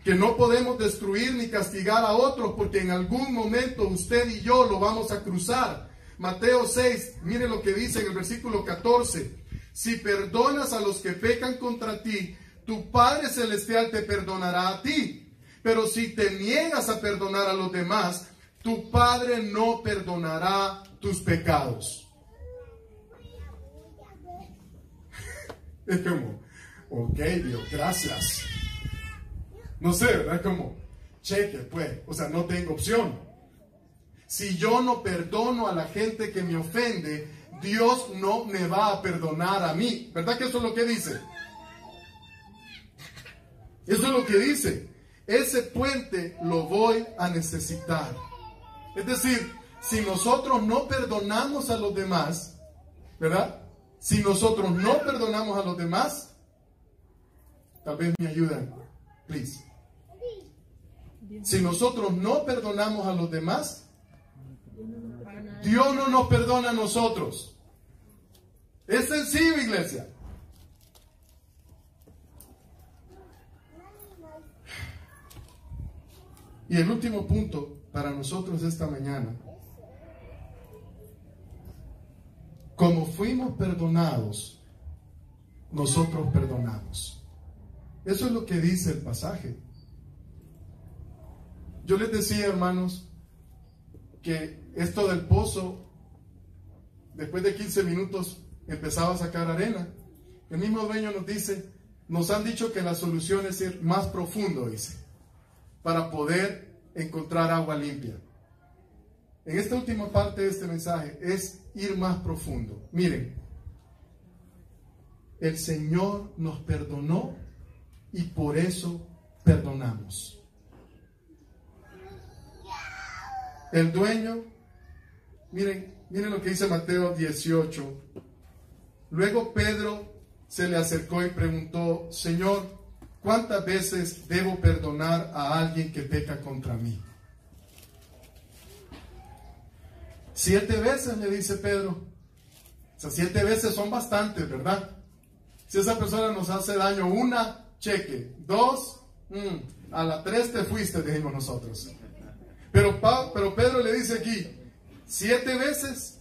que 0.04 0.14
no 0.14 0.36
podemos 0.36 0.78
destruir 0.78 1.34
ni 1.34 1.48
castigar 1.48 2.04
a 2.04 2.12
otros 2.12 2.54
porque 2.56 2.80
en 2.80 2.90
algún 2.90 3.34
momento 3.34 3.86
usted 3.86 4.28
y 4.28 4.40
yo 4.40 4.64
lo 4.64 4.78
vamos 4.78 5.12
a 5.12 5.22
cruzar. 5.22 5.90
Mateo 6.18 6.66
6, 6.66 7.16
mire 7.22 7.48
lo 7.48 7.62
que 7.62 7.72
dice 7.72 8.00
en 8.00 8.08
el 8.08 8.14
versículo 8.14 8.64
14. 8.64 9.40
Si 9.72 9.96
perdonas 9.96 10.72
a 10.72 10.80
los 10.80 10.98
que 10.98 11.12
pecan 11.12 11.58
contra 11.58 12.02
ti, 12.02 12.36
tu 12.66 12.90
Padre 12.90 13.28
Celestial 13.28 13.90
te 13.90 14.02
perdonará 14.02 14.68
a 14.68 14.82
ti. 14.82 15.34
Pero 15.62 15.86
si 15.86 16.14
te 16.14 16.30
niegas 16.32 16.88
a 16.88 17.00
perdonar 17.00 17.48
a 17.48 17.52
los 17.52 17.70
demás, 17.70 18.28
tu 18.62 18.90
Padre 18.90 19.42
no 19.42 19.82
perdonará 19.82 20.82
tus 21.00 21.20
pecados. 21.20 22.06
Es 25.86 25.98
como, 26.00 26.40
ok 26.90 27.18
Dios, 27.18 27.68
gracias. 27.72 28.44
No 29.80 29.92
sé, 29.92 30.06
¿verdad? 30.06 30.42
Como, 30.42 30.76
cheque, 31.22 31.58
pues, 31.58 32.00
o 32.06 32.14
sea, 32.14 32.28
no 32.28 32.44
tengo 32.44 32.74
opción. 32.74 33.18
Si 34.26 34.56
yo 34.56 34.80
no 34.80 35.02
perdono 35.02 35.66
a 35.66 35.74
la 35.74 35.86
gente 35.86 36.30
que 36.30 36.42
me 36.42 36.56
ofende, 36.56 37.28
Dios 37.60 38.10
no 38.14 38.44
me 38.44 38.66
va 38.68 38.92
a 38.92 39.02
perdonar 39.02 39.62
a 39.62 39.74
mí. 39.74 40.10
¿Verdad 40.14 40.38
que 40.38 40.44
eso 40.44 40.58
es 40.58 40.62
lo 40.62 40.74
que 40.74 40.84
dice? 40.84 41.20
Eso 43.86 44.02
es 44.02 44.08
lo 44.08 44.24
que 44.24 44.38
dice. 44.38 44.88
Ese 45.26 45.62
puente 45.62 46.36
lo 46.42 46.64
voy 46.64 47.06
a 47.18 47.28
necesitar. 47.28 48.14
Es 48.96 49.06
decir, 49.06 49.52
si 49.80 50.00
nosotros 50.02 50.62
no 50.62 50.86
perdonamos 50.86 51.70
a 51.70 51.76
los 51.76 51.94
demás, 51.94 52.58
¿verdad? 53.18 53.62
Si 53.98 54.22
nosotros 54.22 54.70
no 54.70 54.98
perdonamos 54.98 55.58
a 55.58 55.64
los 55.64 55.76
demás, 55.76 56.34
tal 57.84 57.96
vez 57.96 58.14
me 58.18 58.28
ayuden, 58.28 58.72
please. 59.26 59.69
Si 61.42 61.62
nosotros 61.62 62.12
no 62.12 62.44
perdonamos 62.44 63.06
a 63.06 63.14
los 63.14 63.30
demás, 63.30 63.88
Dios 65.62 65.94
no 65.94 66.08
nos 66.08 66.26
perdona 66.28 66.70
a 66.70 66.72
nosotros. 66.72 67.56
Es 68.86 69.08
sencillo, 69.08 69.60
iglesia. 69.60 70.08
Y 76.68 76.76
el 76.76 76.90
último 76.90 77.26
punto 77.26 77.78
para 77.92 78.10
nosotros 78.10 78.62
esta 78.62 78.86
mañana. 78.86 79.34
Como 82.74 83.06
fuimos 83.06 83.56
perdonados, 83.56 84.60
nosotros 85.70 86.28
perdonamos. 86.32 87.22
Eso 88.04 88.26
es 88.26 88.32
lo 88.32 88.46
que 88.46 88.58
dice 88.58 88.92
el 88.92 88.98
pasaje. 88.98 89.56
Yo 91.84 91.96
les 91.98 92.12
decía, 92.12 92.46
hermanos, 92.46 93.08
que 94.22 94.60
esto 94.74 95.08
del 95.08 95.22
pozo, 95.26 95.90
después 97.14 97.42
de 97.42 97.54
15 97.54 97.84
minutos, 97.84 98.42
empezaba 98.66 99.14
a 99.14 99.18
sacar 99.18 99.50
arena. 99.50 99.88
El 100.50 100.58
mismo 100.58 100.80
dueño 100.82 101.10
nos 101.12 101.26
dice, 101.26 101.70
nos 102.08 102.30
han 102.30 102.44
dicho 102.44 102.72
que 102.72 102.82
la 102.82 102.94
solución 102.94 103.46
es 103.46 103.60
ir 103.60 103.82
más 103.82 104.06
profundo, 104.08 104.68
dice. 104.68 104.98
para 105.82 106.10
poder 106.10 106.70
encontrar 106.94 107.50
agua 107.50 107.76
limpia. 107.76 108.20
En 109.46 109.58
esta 109.58 109.76
última 109.76 110.10
parte 110.10 110.42
de 110.42 110.48
este 110.48 110.66
mensaje 110.66 111.18
es 111.22 111.62
ir 111.74 111.96
más 111.96 112.18
profundo. 112.18 112.88
Miren, 112.92 113.34
el 115.40 115.56
Señor 115.56 116.34
nos 116.36 116.60
perdonó 116.60 117.36
y 118.12 118.24
por 118.24 118.58
eso 118.58 119.06
perdonamos. 119.42 120.39
El 123.72 123.92
dueño, 123.92 124.44
miren, 125.52 125.94
miren 126.10 126.30
lo 126.30 126.42
que 126.42 126.50
dice 126.50 126.66
Mateo 126.66 127.14
18. 127.14 128.02
Luego 129.10 129.52
Pedro 129.52 130.12
se 130.48 130.68
le 130.68 130.76
acercó 130.76 131.24
y 131.24 131.30
preguntó, 131.30 132.08
Señor, 132.10 132.66
¿cuántas 133.22 133.64
veces 133.64 134.28
debo 134.28 134.60
perdonar 134.60 135.30
a 135.34 135.60
alguien 135.60 135.92
que 135.92 136.02
peca 136.02 136.40
contra 136.40 136.74
mí? 136.74 137.00
Siete 140.34 140.78
veces, 140.78 141.18
le 141.18 141.30
dice 141.30 141.56
Pedro. 141.56 141.90
O 142.96 143.00
sea, 143.00 143.10
siete 143.10 143.44
veces 143.44 143.74
son 143.74 143.90
bastantes, 143.90 144.48
¿verdad? 144.48 144.90
Si 145.68 145.78
esa 145.78 145.98
persona 145.98 146.32
nos 146.32 146.50
hace 146.50 146.76
daño 146.76 147.06
una, 147.06 147.66
cheque. 147.78 148.34
Dos, 148.46 149.00
mm, 149.28 149.92
a 149.92 150.04
la 150.04 150.24
tres 150.24 150.52
te 150.52 150.64
fuiste, 150.64 151.02
dijimos 151.02 151.32
nosotros. 151.32 151.90
Pero, 152.72 153.00
pero 153.34 153.54
Pedro 153.54 153.82
le 153.82 153.92
dice 153.94 154.14
aquí, 154.14 154.46
siete 155.06 155.56
veces. 155.56 156.18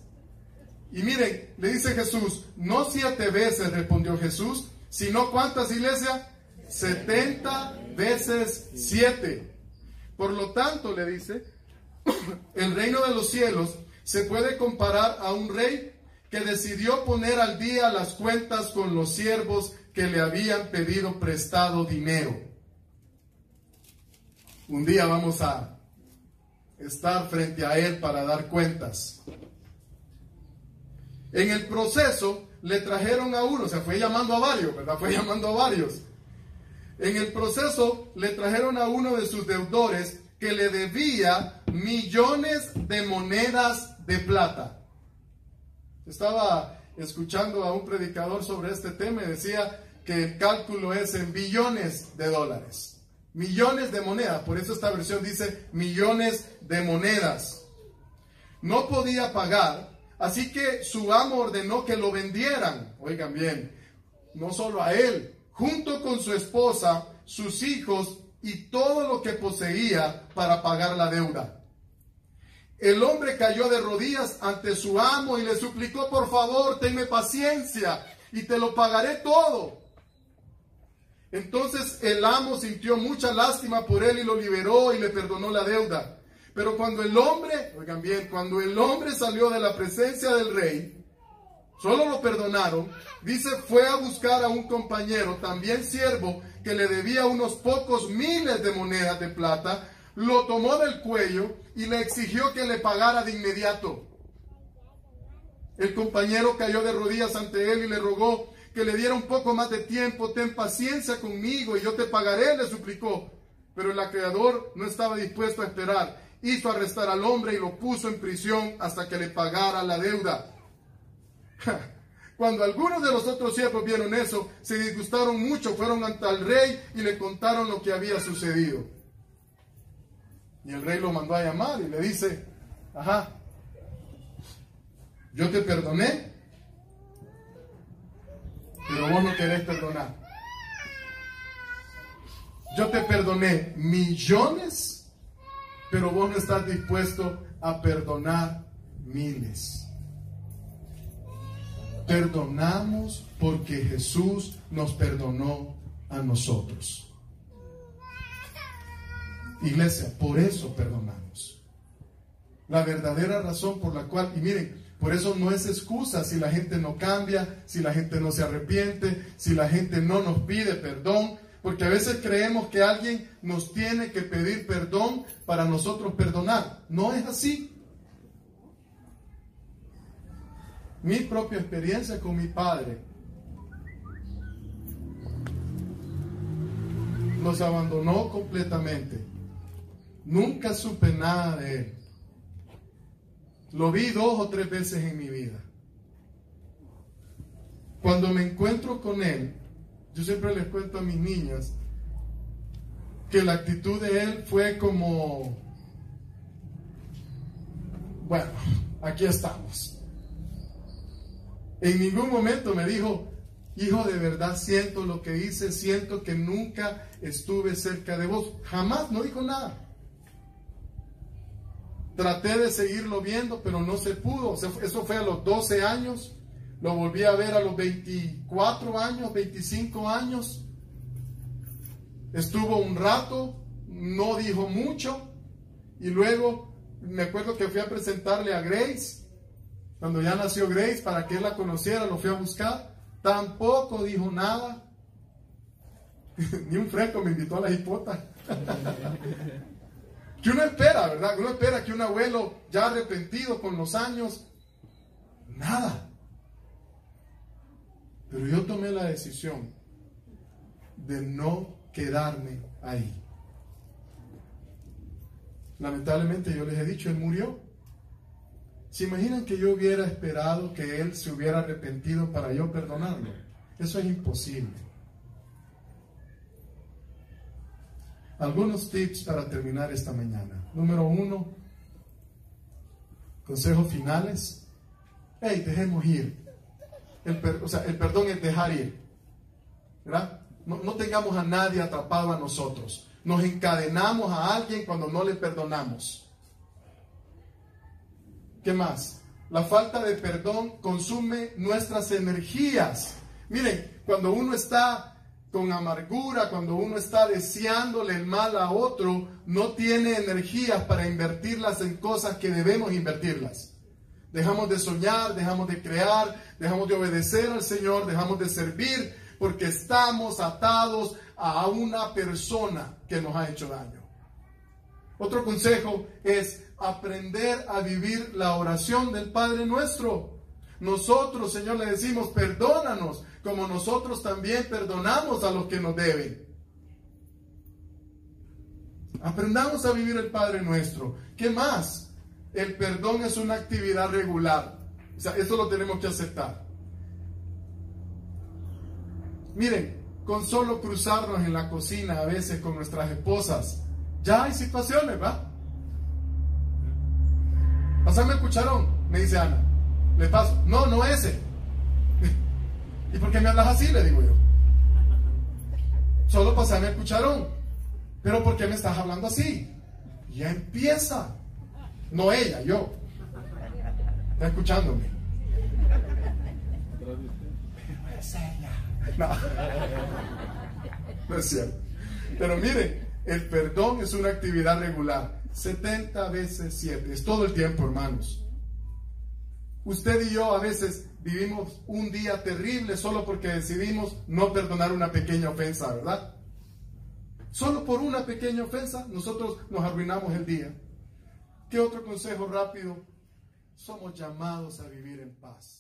Y 0.92 1.04
miren, 1.04 1.54
le 1.58 1.74
dice 1.74 1.94
Jesús, 1.94 2.46
no 2.58 2.90
siete 2.90 3.30
veces, 3.30 3.72
respondió 3.72 4.18
Jesús, 4.18 4.70
sino 4.90 5.32
cuántas 5.32 5.72
iglesias? 5.72 6.22
Setenta 6.68 7.80
veces 7.96 8.70
siete. 8.74 9.54
Por 10.18 10.32
lo 10.32 10.52
tanto, 10.52 10.96
le 10.96 11.06
dice, 11.06 11.44
el 12.56 12.76
reino 12.76 13.06
de 13.06 13.14
los 13.14 13.30
cielos 13.30 13.76
se 14.04 14.24
puede 14.24 14.58
comparar 14.58 15.18
a 15.20 15.34
un 15.34 15.56
rey 15.56 15.94
que 16.32 16.40
decidió 16.42 17.06
poner 17.06 17.40
al 17.40 17.60
día 17.60 17.92
las 17.92 18.14
cuentas 18.14 18.68
con 18.68 18.96
los 18.96 19.14
siervos 19.14 19.74
que 19.94 20.08
le 20.08 20.20
habían 20.20 20.70
pedido 20.70 21.20
prestado 21.20 21.86
dinero. 21.86 22.40
Un 24.68 24.86
día 24.86 25.06
vamos 25.06 25.42
a 25.42 25.79
estar 26.80 27.28
frente 27.30 27.66
a 27.66 27.78
él 27.78 28.00
para 28.00 28.24
dar 28.24 28.48
cuentas. 28.48 29.22
En 31.32 31.50
el 31.50 31.68
proceso 31.68 32.48
le 32.62 32.82
trajeron 32.82 33.36
a 33.36 33.44
uno, 33.44 33.68
se 33.68 33.82
fue 33.82 34.00
llamando 34.00 34.36
a 34.36 34.40
varios, 34.40 34.76
¿verdad? 34.76 34.98
Fue 34.98 35.12
llamando 35.14 35.50
a 35.50 35.52
varios. 35.70 36.02
En 36.98 37.16
el 37.16 37.32
proceso 37.32 38.12
le 38.16 38.30
trajeron 38.30 38.78
a 38.78 38.88
uno 38.88 39.16
de 39.16 39.26
sus 39.26 39.48
deudores 39.48 40.20
que 40.40 40.52
le 40.52 40.70
debía 40.70 41.62
millones 41.72 42.72
de 42.88 43.04
monedas 43.04 44.06
de 44.06 44.20
plata. 44.20 44.80
Estaba 46.06 46.80
escuchando 46.98 47.64
a 47.64 47.74
un 47.74 47.86
predicador 47.86 48.44
sobre 48.44 48.72
este 48.72 48.92
tema 48.92 49.24
y 49.24 49.28
decía 49.28 49.84
que 50.06 50.24
el 50.24 50.38
cálculo 50.38 50.94
es 50.94 51.14
en 51.16 51.32
billones 51.32 52.18
de 52.18 52.28
dólares. 52.28 52.99
Millones 53.34 53.92
de 53.92 54.02
monedas. 54.02 54.42
Por 54.44 54.58
eso 54.58 54.74
esta 54.74 54.92
versión 54.92 55.24
dice 55.24 55.68
millones 55.72 56.46
de 56.62 56.82
monedas. 56.82 57.66
No 58.62 58.88
podía 58.88 59.32
pagar, 59.32 59.98
así 60.18 60.52
que 60.52 60.84
su 60.84 61.14
amo 61.14 61.38
ordenó 61.38 61.86
que 61.86 61.96
lo 61.96 62.12
vendieran. 62.12 62.96
Oigan 63.00 63.34
bien, 63.34 63.76
no 64.34 64.52
solo 64.52 64.82
a 64.82 64.94
él, 64.94 65.36
junto 65.52 66.02
con 66.02 66.20
su 66.20 66.34
esposa, 66.34 67.08
sus 67.26 67.64
hijos 67.64 68.18
y 68.42 68.70
todo 68.70 69.08
lo 69.08 69.22
que 69.22 69.34
poseía 69.34 70.28
para 70.34 70.62
pagar 70.62 70.98
la 70.98 71.10
deuda. 71.10 71.64
El 72.80 73.04
hombre 73.04 73.38
cayó 73.38 73.68
de 73.68 73.82
rodillas 73.82 74.38
ante 74.42 74.76
su 74.76 75.00
amo 75.00 75.38
y 75.38 75.44
le 75.44 75.56
suplicó, 75.56 76.10
por 76.10 76.30
favor, 76.30 76.80
tenme 76.80 77.06
paciencia 77.06 78.06
y 78.32 78.44
te 78.44 78.58
lo 78.58 78.74
pagaré 78.74 79.16
todo. 79.16 79.79
Entonces 81.32 82.00
el 82.02 82.26
amo 82.26 82.58
sintió 82.58 82.98
mucha 82.98 83.34
lástima 83.34 83.86
por 83.86 84.04
él 84.04 84.20
y 84.20 84.24
lo 84.24 84.36
liberó 84.36 84.94
y 84.94 85.00
le 85.00 85.10
perdonó 85.10 85.52
la 85.52 85.64
deuda. 85.64 86.20
Pero 86.54 86.76
cuando 86.76 87.04
el 87.04 87.16
hombre, 87.18 87.74
oigan 87.78 88.02
bien, 88.02 88.28
cuando 88.30 88.60
el 88.60 88.78
hombre 88.78 89.12
salió 89.12 89.50
de 89.50 89.60
la 89.60 89.76
presencia 89.76 90.34
del 90.36 90.54
rey, 90.54 91.06
solo 91.80 92.10
lo 92.10 92.22
perdonaron, 92.22 92.92
dice, 93.22 93.50
fue 93.68 93.88
a 93.88 93.96
buscar 93.96 94.44
a 94.44 94.50
un 94.50 94.68
compañero, 94.68 95.38
también 95.38 95.84
siervo, 95.84 96.42
que 96.64 96.74
le 96.74 96.88
debía 96.88 97.26
unos 97.26 97.54
pocos 97.54 98.10
miles 98.10 98.64
de 98.64 98.72
monedas 98.72 99.20
de 99.20 99.30
plata, 99.30 99.90
lo 100.16 100.46
tomó 100.48 100.78
del 100.78 101.02
cuello 101.02 101.56
y 101.76 101.86
le 101.86 102.02
exigió 102.02 102.52
que 102.54 102.66
le 102.66 102.80
pagara 102.80 103.24
de 103.24 103.32
inmediato. 103.32 104.06
El 105.78 105.94
compañero 105.94 106.58
cayó 106.58 106.82
de 106.84 106.92
rodillas 106.92 107.36
ante 107.38 107.72
él 107.72 107.86
y 107.86 107.88
le 107.88 108.00
rogó 108.00 108.54
que 108.74 108.84
le 108.84 108.96
diera 108.96 109.14
un 109.14 109.24
poco 109.24 109.54
más 109.54 109.70
de 109.70 109.80
tiempo, 109.80 110.32
ten 110.32 110.56
paciencia 110.56 111.20
conmigo 111.20 111.76
y 111.78 111.82
yo 111.82 111.94
te 111.94 112.04
pagaré, 112.06 112.58
le 112.58 112.68
suplicó. 112.68 113.32
Pero 113.76 113.92
el 113.92 114.00
acreedor 114.00 114.72
no 114.76 114.86
estaba 114.86 115.16
dispuesto 115.16 115.62
a 115.62 115.66
esperar. 115.66 116.22
Hizo 116.42 116.70
arrestar 116.70 117.10
al 117.10 117.24
hombre 117.24 117.54
y 117.54 117.60
lo 117.60 117.78
puso 117.78 118.08
en 118.08 118.20
prisión 118.20 118.76
hasta 118.80 119.08
que 119.08 119.18
le 119.18 119.30
pagara 119.30 119.84
la 119.84 119.98
deuda. 119.98 120.56
Cuando 122.38 122.64
algunos 122.64 123.04
de 123.04 123.12
los 123.12 123.28
otros 123.28 123.54
siervos 123.54 123.84
vieron 123.84 124.14
eso, 124.14 124.50
se 124.62 124.78
disgustaron 124.80 125.38
mucho, 125.38 125.76
fueron 125.76 126.04
ante 126.06 126.26
el 126.30 126.46
rey 126.46 126.82
y 126.96 127.02
le 127.02 127.18
contaron 127.18 127.70
lo 127.70 127.82
que 127.82 127.92
había 127.92 128.20
sucedido. 128.22 128.88
Y 130.64 130.72
el 130.72 130.82
rey 130.82 131.00
lo 131.02 131.12
mandó 131.12 131.36
a 131.36 131.44
llamar 131.44 131.82
y 131.82 131.90
le 131.90 132.00
dice, 132.00 132.46
ajá, 132.94 133.42
yo 135.34 135.50
te 135.50 135.62
perdoné, 135.62 136.29
pero 138.90 139.10
vos 139.10 139.24
no 139.24 139.36
querés 139.36 139.62
perdonar. 139.62 140.16
Yo 142.78 142.88
te 142.88 143.02
perdoné 143.02 143.74
millones, 143.78 145.08
pero 145.92 146.12
vos 146.12 146.30
no 146.30 146.38
estás 146.38 146.66
dispuesto 146.66 147.46
a 147.62 147.82
perdonar 147.82 148.66
miles. 149.06 149.88
Perdonamos 152.08 153.26
porque 153.40 153.84
Jesús 153.84 154.58
nos 154.72 154.94
perdonó 154.94 155.76
a 156.10 156.18
nosotros. 156.20 157.12
Iglesia, 159.62 160.18
por 160.18 160.40
eso 160.40 160.76
perdonamos. 160.76 161.62
La 162.68 162.84
verdadera 162.84 163.42
razón 163.42 163.80
por 163.80 163.94
la 163.94 164.04
cual, 164.04 164.32
y 164.36 164.40
miren, 164.40 164.79
por 165.00 165.14
eso 165.14 165.36
no 165.40 165.52
es 165.52 165.66
excusa 165.66 166.24
si 166.26 166.38
la 166.40 166.52
gente 166.52 166.78
no 166.78 166.98
cambia, 166.98 167.64
si 167.66 167.80
la 167.80 167.94
gente 167.94 168.20
no 168.20 168.32
se 168.32 168.44
arrepiente, 168.44 169.26
si 169.38 169.54
la 169.54 169.70
gente 169.70 170.02
no 170.02 170.22
nos 170.22 170.40
pide 170.40 170.76
perdón, 170.76 171.38
porque 171.62 171.86
a 171.86 171.90
veces 171.90 172.20
creemos 172.22 172.68
que 172.68 172.84
alguien 172.84 173.30
nos 173.42 173.74
tiene 173.74 174.12
que 174.12 174.22
pedir 174.22 174.68
perdón 174.68 175.24
para 175.46 175.66
nosotros 175.66 176.14
perdonar. 176.14 176.82
No 176.90 177.14
es 177.14 177.26
así. 177.26 177.72
Mi 181.02 181.22
propia 181.22 181.60
experiencia 181.60 182.20
con 182.20 182.36
mi 182.36 182.48
padre 182.48 182.98
nos 187.42 187.62
abandonó 187.62 188.30
completamente. 188.30 189.24
Nunca 190.26 190.74
supe 190.74 191.14
nada 191.14 191.56
de 191.56 191.80
él. 191.80 191.99
Lo 193.72 193.92
vi 193.92 194.10
dos 194.10 194.40
o 194.40 194.50
tres 194.50 194.70
veces 194.70 195.04
en 195.04 195.18
mi 195.18 195.30
vida. 195.30 195.64
Cuando 198.02 198.30
me 198.30 198.44
encuentro 198.44 199.02
con 199.02 199.22
él, 199.22 199.54
yo 200.16 200.24
siempre 200.24 200.56
les 200.56 200.66
cuento 200.66 201.00
a 201.00 201.02
mis 201.02 201.18
niñas 201.18 201.74
que 203.30 203.44
la 203.44 203.54
actitud 203.54 204.02
de 204.02 204.24
él 204.24 204.44
fue 204.48 204.78
como, 204.78 205.58
bueno, 208.28 208.52
aquí 209.02 209.26
estamos. 209.26 210.00
En 211.82 212.00
ningún 212.00 212.30
momento 212.30 212.74
me 212.74 212.86
dijo, 212.86 213.32
hijo, 213.76 214.04
de 214.04 214.18
verdad 214.18 214.58
siento 214.58 215.06
lo 215.06 215.22
que 215.22 215.38
hice, 215.38 215.72
siento 215.72 216.24
que 216.24 216.36
nunca 216.36 217.08
estuve 217.22 217.76
cerca 217.76 218.18
de 218.18 218.28
vos. 218.28 218.54
Jamás, 218.64 219.12
no 219.12 219.22
dijo 219.24 219.42
nada. 219.42 219.89
Traté 222.20 222.58
de 222.58 222.70
seguirlo 222.70 223.22
viendo, 223.22 223.62
pero 223.64 223.80
no 223.80 223.96
se 223.96 224.14
pudo. 224.14 224.56
Eso 224.56 225.06
fue 225.06 225.16
a 225.16 225.22
los 225.22 225.42
12 225.46 225.86
años. 225.86 226.36
Lo 226.82 226.94
volví 226.94 227.24
a 227.24 227.32
ver 227.32 227.54
a 227.54 227.62
los 227.62 227.78
24 227.78 229.00
años, 229.00 229.32
25 229.32 230.10
años. 230.10 230.66
Estuvo 232.34 232.76
un 232.76 232.98
rato, 232.98 233.64
no 233.88 234.36
dijo 234.36 234.68
mucho. 234.68 235.30
Y 236.02 236.10
luego 236.10 236.76
me 237.00 237.24
acuerdo 237.24 237.56
que 237.56 237.70
fui 237.70 237.80
a 237.80 237.88
presentarle 237.88 238.54
a 238.54 238.60
Grace. 238.60 239.26
Cuando 240.00 240.22
ya 240.22 240.36
nació 240.36 240.68
Grace, 240.68 241.02
para 241.02 241.26
que 241.26 241.38
él 241.38 241.44
la 241.44 241.56
conociera, 241.56 242.06
lo 242.06 242.18
fui 242.18 242.32
a 242.32 242.34
buscar. 242.34 242.98
Tampoco 243.22 244.04
dijo 244.04 244.30
nada. 244.30 244.92
Ni 246.70 246.76
un 246.76 246.90
fresco 246.90 247.24
me 247.24 247.32
invitó 247.32 247.56
a 247.56 247.62
la 247.62 247.72
hipota. 247.72 248.30
que 250.42 250.50
uno 250.50 250.64
espera, 250.64 251.08
¿verdad? 251.08 251.38
Uno 251.40 251.50
espera 251.50 251.84
que 251.84 251.94
un 251.94 252.02
abuelo 252.02 252.62
ya 252.72 252.88
arrepentido 252.88 253.62
con 253.62 253.78
los 253.78 253.96
años, 253.96 254.46
nada. 255.48 256.10
Pero 258.30 258.48
yo 258.48 258.66
tomé 258.66 258.92
la 258.92 259.06
decisión 259.06 259.74
de 260.96 261.22
no 261.22 261.76
quedarme 261.92 262.62
ahí. 262.82 263.16
Lamentablemente 265.80 266.54
yo 266.56 266.66
les 266.66 266.78
he 266.78 266.86
dicho, 266.86 267.10
él 267.10 267.18
murió. 267.18 267.60
¿Se 268.90 269.06
imaginan 269.06 269.46
que 269.46 269.58
yo 269.58 269.74
hubiera 269.74 270.06
esperado 270.06 270.74
que 270.74 271.00
él 271.02 271.16
se 271.16 271.32
hubiera 271.32 271.60
arrepentido 271.60 272.32
para 272.32 272.54
yo 272.54 272.72
perdonarlo? 272.72 273.30
Eso 273.78 274.00
es 274.00 274.06
imposible. 274.06 274.89
Algunos 278.40 278.90
tips 278.90 279.24
para 279.24 279.50
terminar 279.50 279.92
esta 279.92 280.14
mañana. 280.14 280.64
Número 280.74 281.06
uno, 281.06 281.46
consejos 283.46 283.88
finales. 283.92 284.66
Hey, 285.42 285.62
dejemos 285.66 286.06
ir. 286.06 286.46
El, 287.26 287.42
o 287.62 287.68
sea, 287.68 287.84
el 287.84 287.98
perdón 287.98 288.28
es 288.30 288.42
dejar 288.42 288.72
ir. 288.72 288.98
¿Verdad? 290.06 290.42
No, 290.66 290.82
no 290.82 290.94
tengamos 290.94 291.36
a 291.36 291.44
nadie 291.44 291.82
atrapado 291.82 292.32
a 292.32 292.40
nosotros. 292.40 293.08
Nos 293.26 293.44
encadenamos 293.44 294.32
a 294.32 294.56
alguien 294.56 294.86
cuando 294.86 295.08
no 295.08 295.24
le 295.26 295.36
perdonamos. 295.36 296.30
¿Qué 298.64 298.72
más? 298.72 299.22
La 299.50 299.64
falta 299.64 300.04
de 300.04 300.16
perdón 300.16 300.78
consume 300.80 301.52
nuestras 301.58 302.12
energías. 302.12 303.16
Miren, 303.50 304.02
cuando 304.06 304.32
uno 304.32 304.54
está 304.54 305.09
con 305.52 305.72
amargura, 305.72 306.50
cuando 306.50 306.76
uno 306.76 306.98
está 306.98 307.28
deseándole 307.28 308.16
el 308.16 308.26
mal 308.26 308.56
a 308.58 308.72
otro, 308.72 309.30
no 309.46 309.70
tiene 309.70 310.18
energías 310.18 310.84
para 310.84 311.08
invertirlas 311.08 311.82
en 311.82 311.98
cosas 311.98 312.38
que 312.38 312.50
debemos 312.50 312.94
invertirlas. 312.94 313.74
Dejamos 314.32 314.70
de 314.70 314.78
soñar, 314.78 315.34
dejamos 315.34 315.68
de 315.68 315.82
crear, 315.82 316.36
dejamos 316.60 316.88
de 316.88 316.96
obedecer 316.96 317.50
al 317.50 317.64
Señor, 317.64 318.06
dejamos 318.06 318.38
de 318.38 318.48
servir, 318.48 319.16
porque 319.40 319.66
estamos 319.66 320.40
atados 320.40 321.16
a 321.36 321.66
una 321.68 322.14
persona 322.14 322.98
que 323.08 323.22
nos 323.22 323.36
ha 323.36 323.50
hecho 323.50 323.68
daño. 323.68 324.02
Otro 325.18 325.44
consejo 325.44 326.06
es 326.24 326.64
aprender 326.78 327.66
a 327.68 327.82
vivir 327.82 328.34
la 328.36 328.56
oración 328.56 329.12
del 329.12 329.32
Padre 329.32 329.66
nuestro. 329.66 330.39
Nosotros, 330.80 331.52
Señor, 331.52 331.78
le 331.78 331.88
decimos, 331.88 332.30
perdónanos, 332.30 333.24
como 333.44 333.68
nosotros 333.68 334.24
también 334.24 334.68
perdonamos 334.70 335.44
a 335.44 335.52
los 335.52 335.66
que 335.66 335.80
nos 335.80 335.96
deben. 335.96 336.46
Aprendamos 339.22 339.86
a 339.86 339.92
vivir 339.92 340.16
el 340.18 340.28
Padre 340.28 340.62
nuestro. 340.62 341.18
¿Qué 341.36 341.50
más? 341.50 342.12
El 342.54 342.76
perdón 342.78 343.24
es 343.24 343.38
una 343.38 343.56
actividad 343.56 344.10
regular. 344.10 344.78
O 345.18 345.20
sea, 345.20 345.36
eso 345.36 345.58
lo 345.58 345.68
tenemos 345.68 346.00
que 346.00 346.08
aceptar. 346.08 346.66
Miren, 349.56 349.98
con 350.24 350.46
solo 350.46 350.80
cruzarnos 350.80 351.40
en 351.42 351.52
la 351.52 351.70
cocina 351.70 352.20
a 352.20 352.26
veces 352.26 352.62
con 352.62 352.76
nuestras 352.76 353.12
esposas, 353.12 353.84
ya 354.24 354.44
hay 354.44 354.54
situaciones, 354.54 355.22
¿va? 355.22 355.46
Pasame 358.06 358.34
el 358.34 358.40
cucharón, 358.40 359.10
me 359.10 359.20
dice 359.20 359.38
Ana. 359.38 359.69
Le 360.20 360.28
paso. 360.28 360.62
No, 360.66 360.86
no 360.86 361.06
ese. 361.06 361.40
¿Y 363.14 363.18
por 363.18 363.32
qué 363.32 363.40
me 363.40 363.48
hablas 363.48 363.68
así? 363.68 363.88
Le 363.88 364.04
digo 364.04 364.22
yo. 364.22 364.36
Solo 366.28 366.54
pasame 366.54 366.90
el 366.90 366.96
cucharón. 366.96 367.48
Pero 368.22 368.44
¿por 368.44 368.58
qué 368.58 368.68
me 368.68 368.76
estás 368.76 368.98
hablando 368.98 369.28
así? 369.28 369.74
Ya 370.30 370.52
empieza. 370.52 371.36
No 372.12 372.34
ella, 372.34 372.62
yo. 372.64 372.94
Está 374.34 374.48
escuchándome. 374.48 375.06
No. 379.18 379.30
no 381.30 381.38
es 381.38 381.46
cierto. 381.50 381.78
Pero 382.38 382.58
mire, 382.58 383.02
el 383.26 383.44
perdón 383.48 384.02
es 384.02 384.14
una 384.14 384.30
actividad 384.30 384.82
regular. 384.82 385.40
70 385.54 386.30
veces 386.30 386.74
7. 386.78 387.14
Es 387.14 387.24
todo 387.24 387.46
el 387.46 387.54
tiempo, 387.54 387.86
hermanos. 387.86 388.44
Usted 389.90 390.22
y 390.30 390.36
yo 390.36 390.54
a 390.54 390.60
veces 390.60 391.10
vivimos 391.20 391.82
un 391.88 392.12
día 392.12 392.44
terrible 392.44 392.96
solo 392.96 393.26
porque 393.26 393.48
decidimos 393.48 394.16
no 394.28 394.54
perdonar 394.54 394.92
una 394.92 395.12
pequeña 395.12 395.50
ofensa, 395.50 395.96
¿verdad? 395.96 396.36
Solo 397.50 397.84
por 397.84 398.00
una 398.00 398.24
pequeña 398.24 398.66
ofensa 398.66 399.08
nosotros 399.10 399.58
nos 399.72 399.82
arruinamos 399.82 400.32
el 400.36 400.46
día. 400.46 400.80
¿Qué 401.72 401.80
otro 401.80 402.06
consejo 402.06 402.46
rápido? 402.46 403.04
Somos 403.74 404.14
llamados 404.14 404.80
a 404.80 404.88
vivir 404.90 405.22
en 405.22 405.34
paz. 405.38 405.79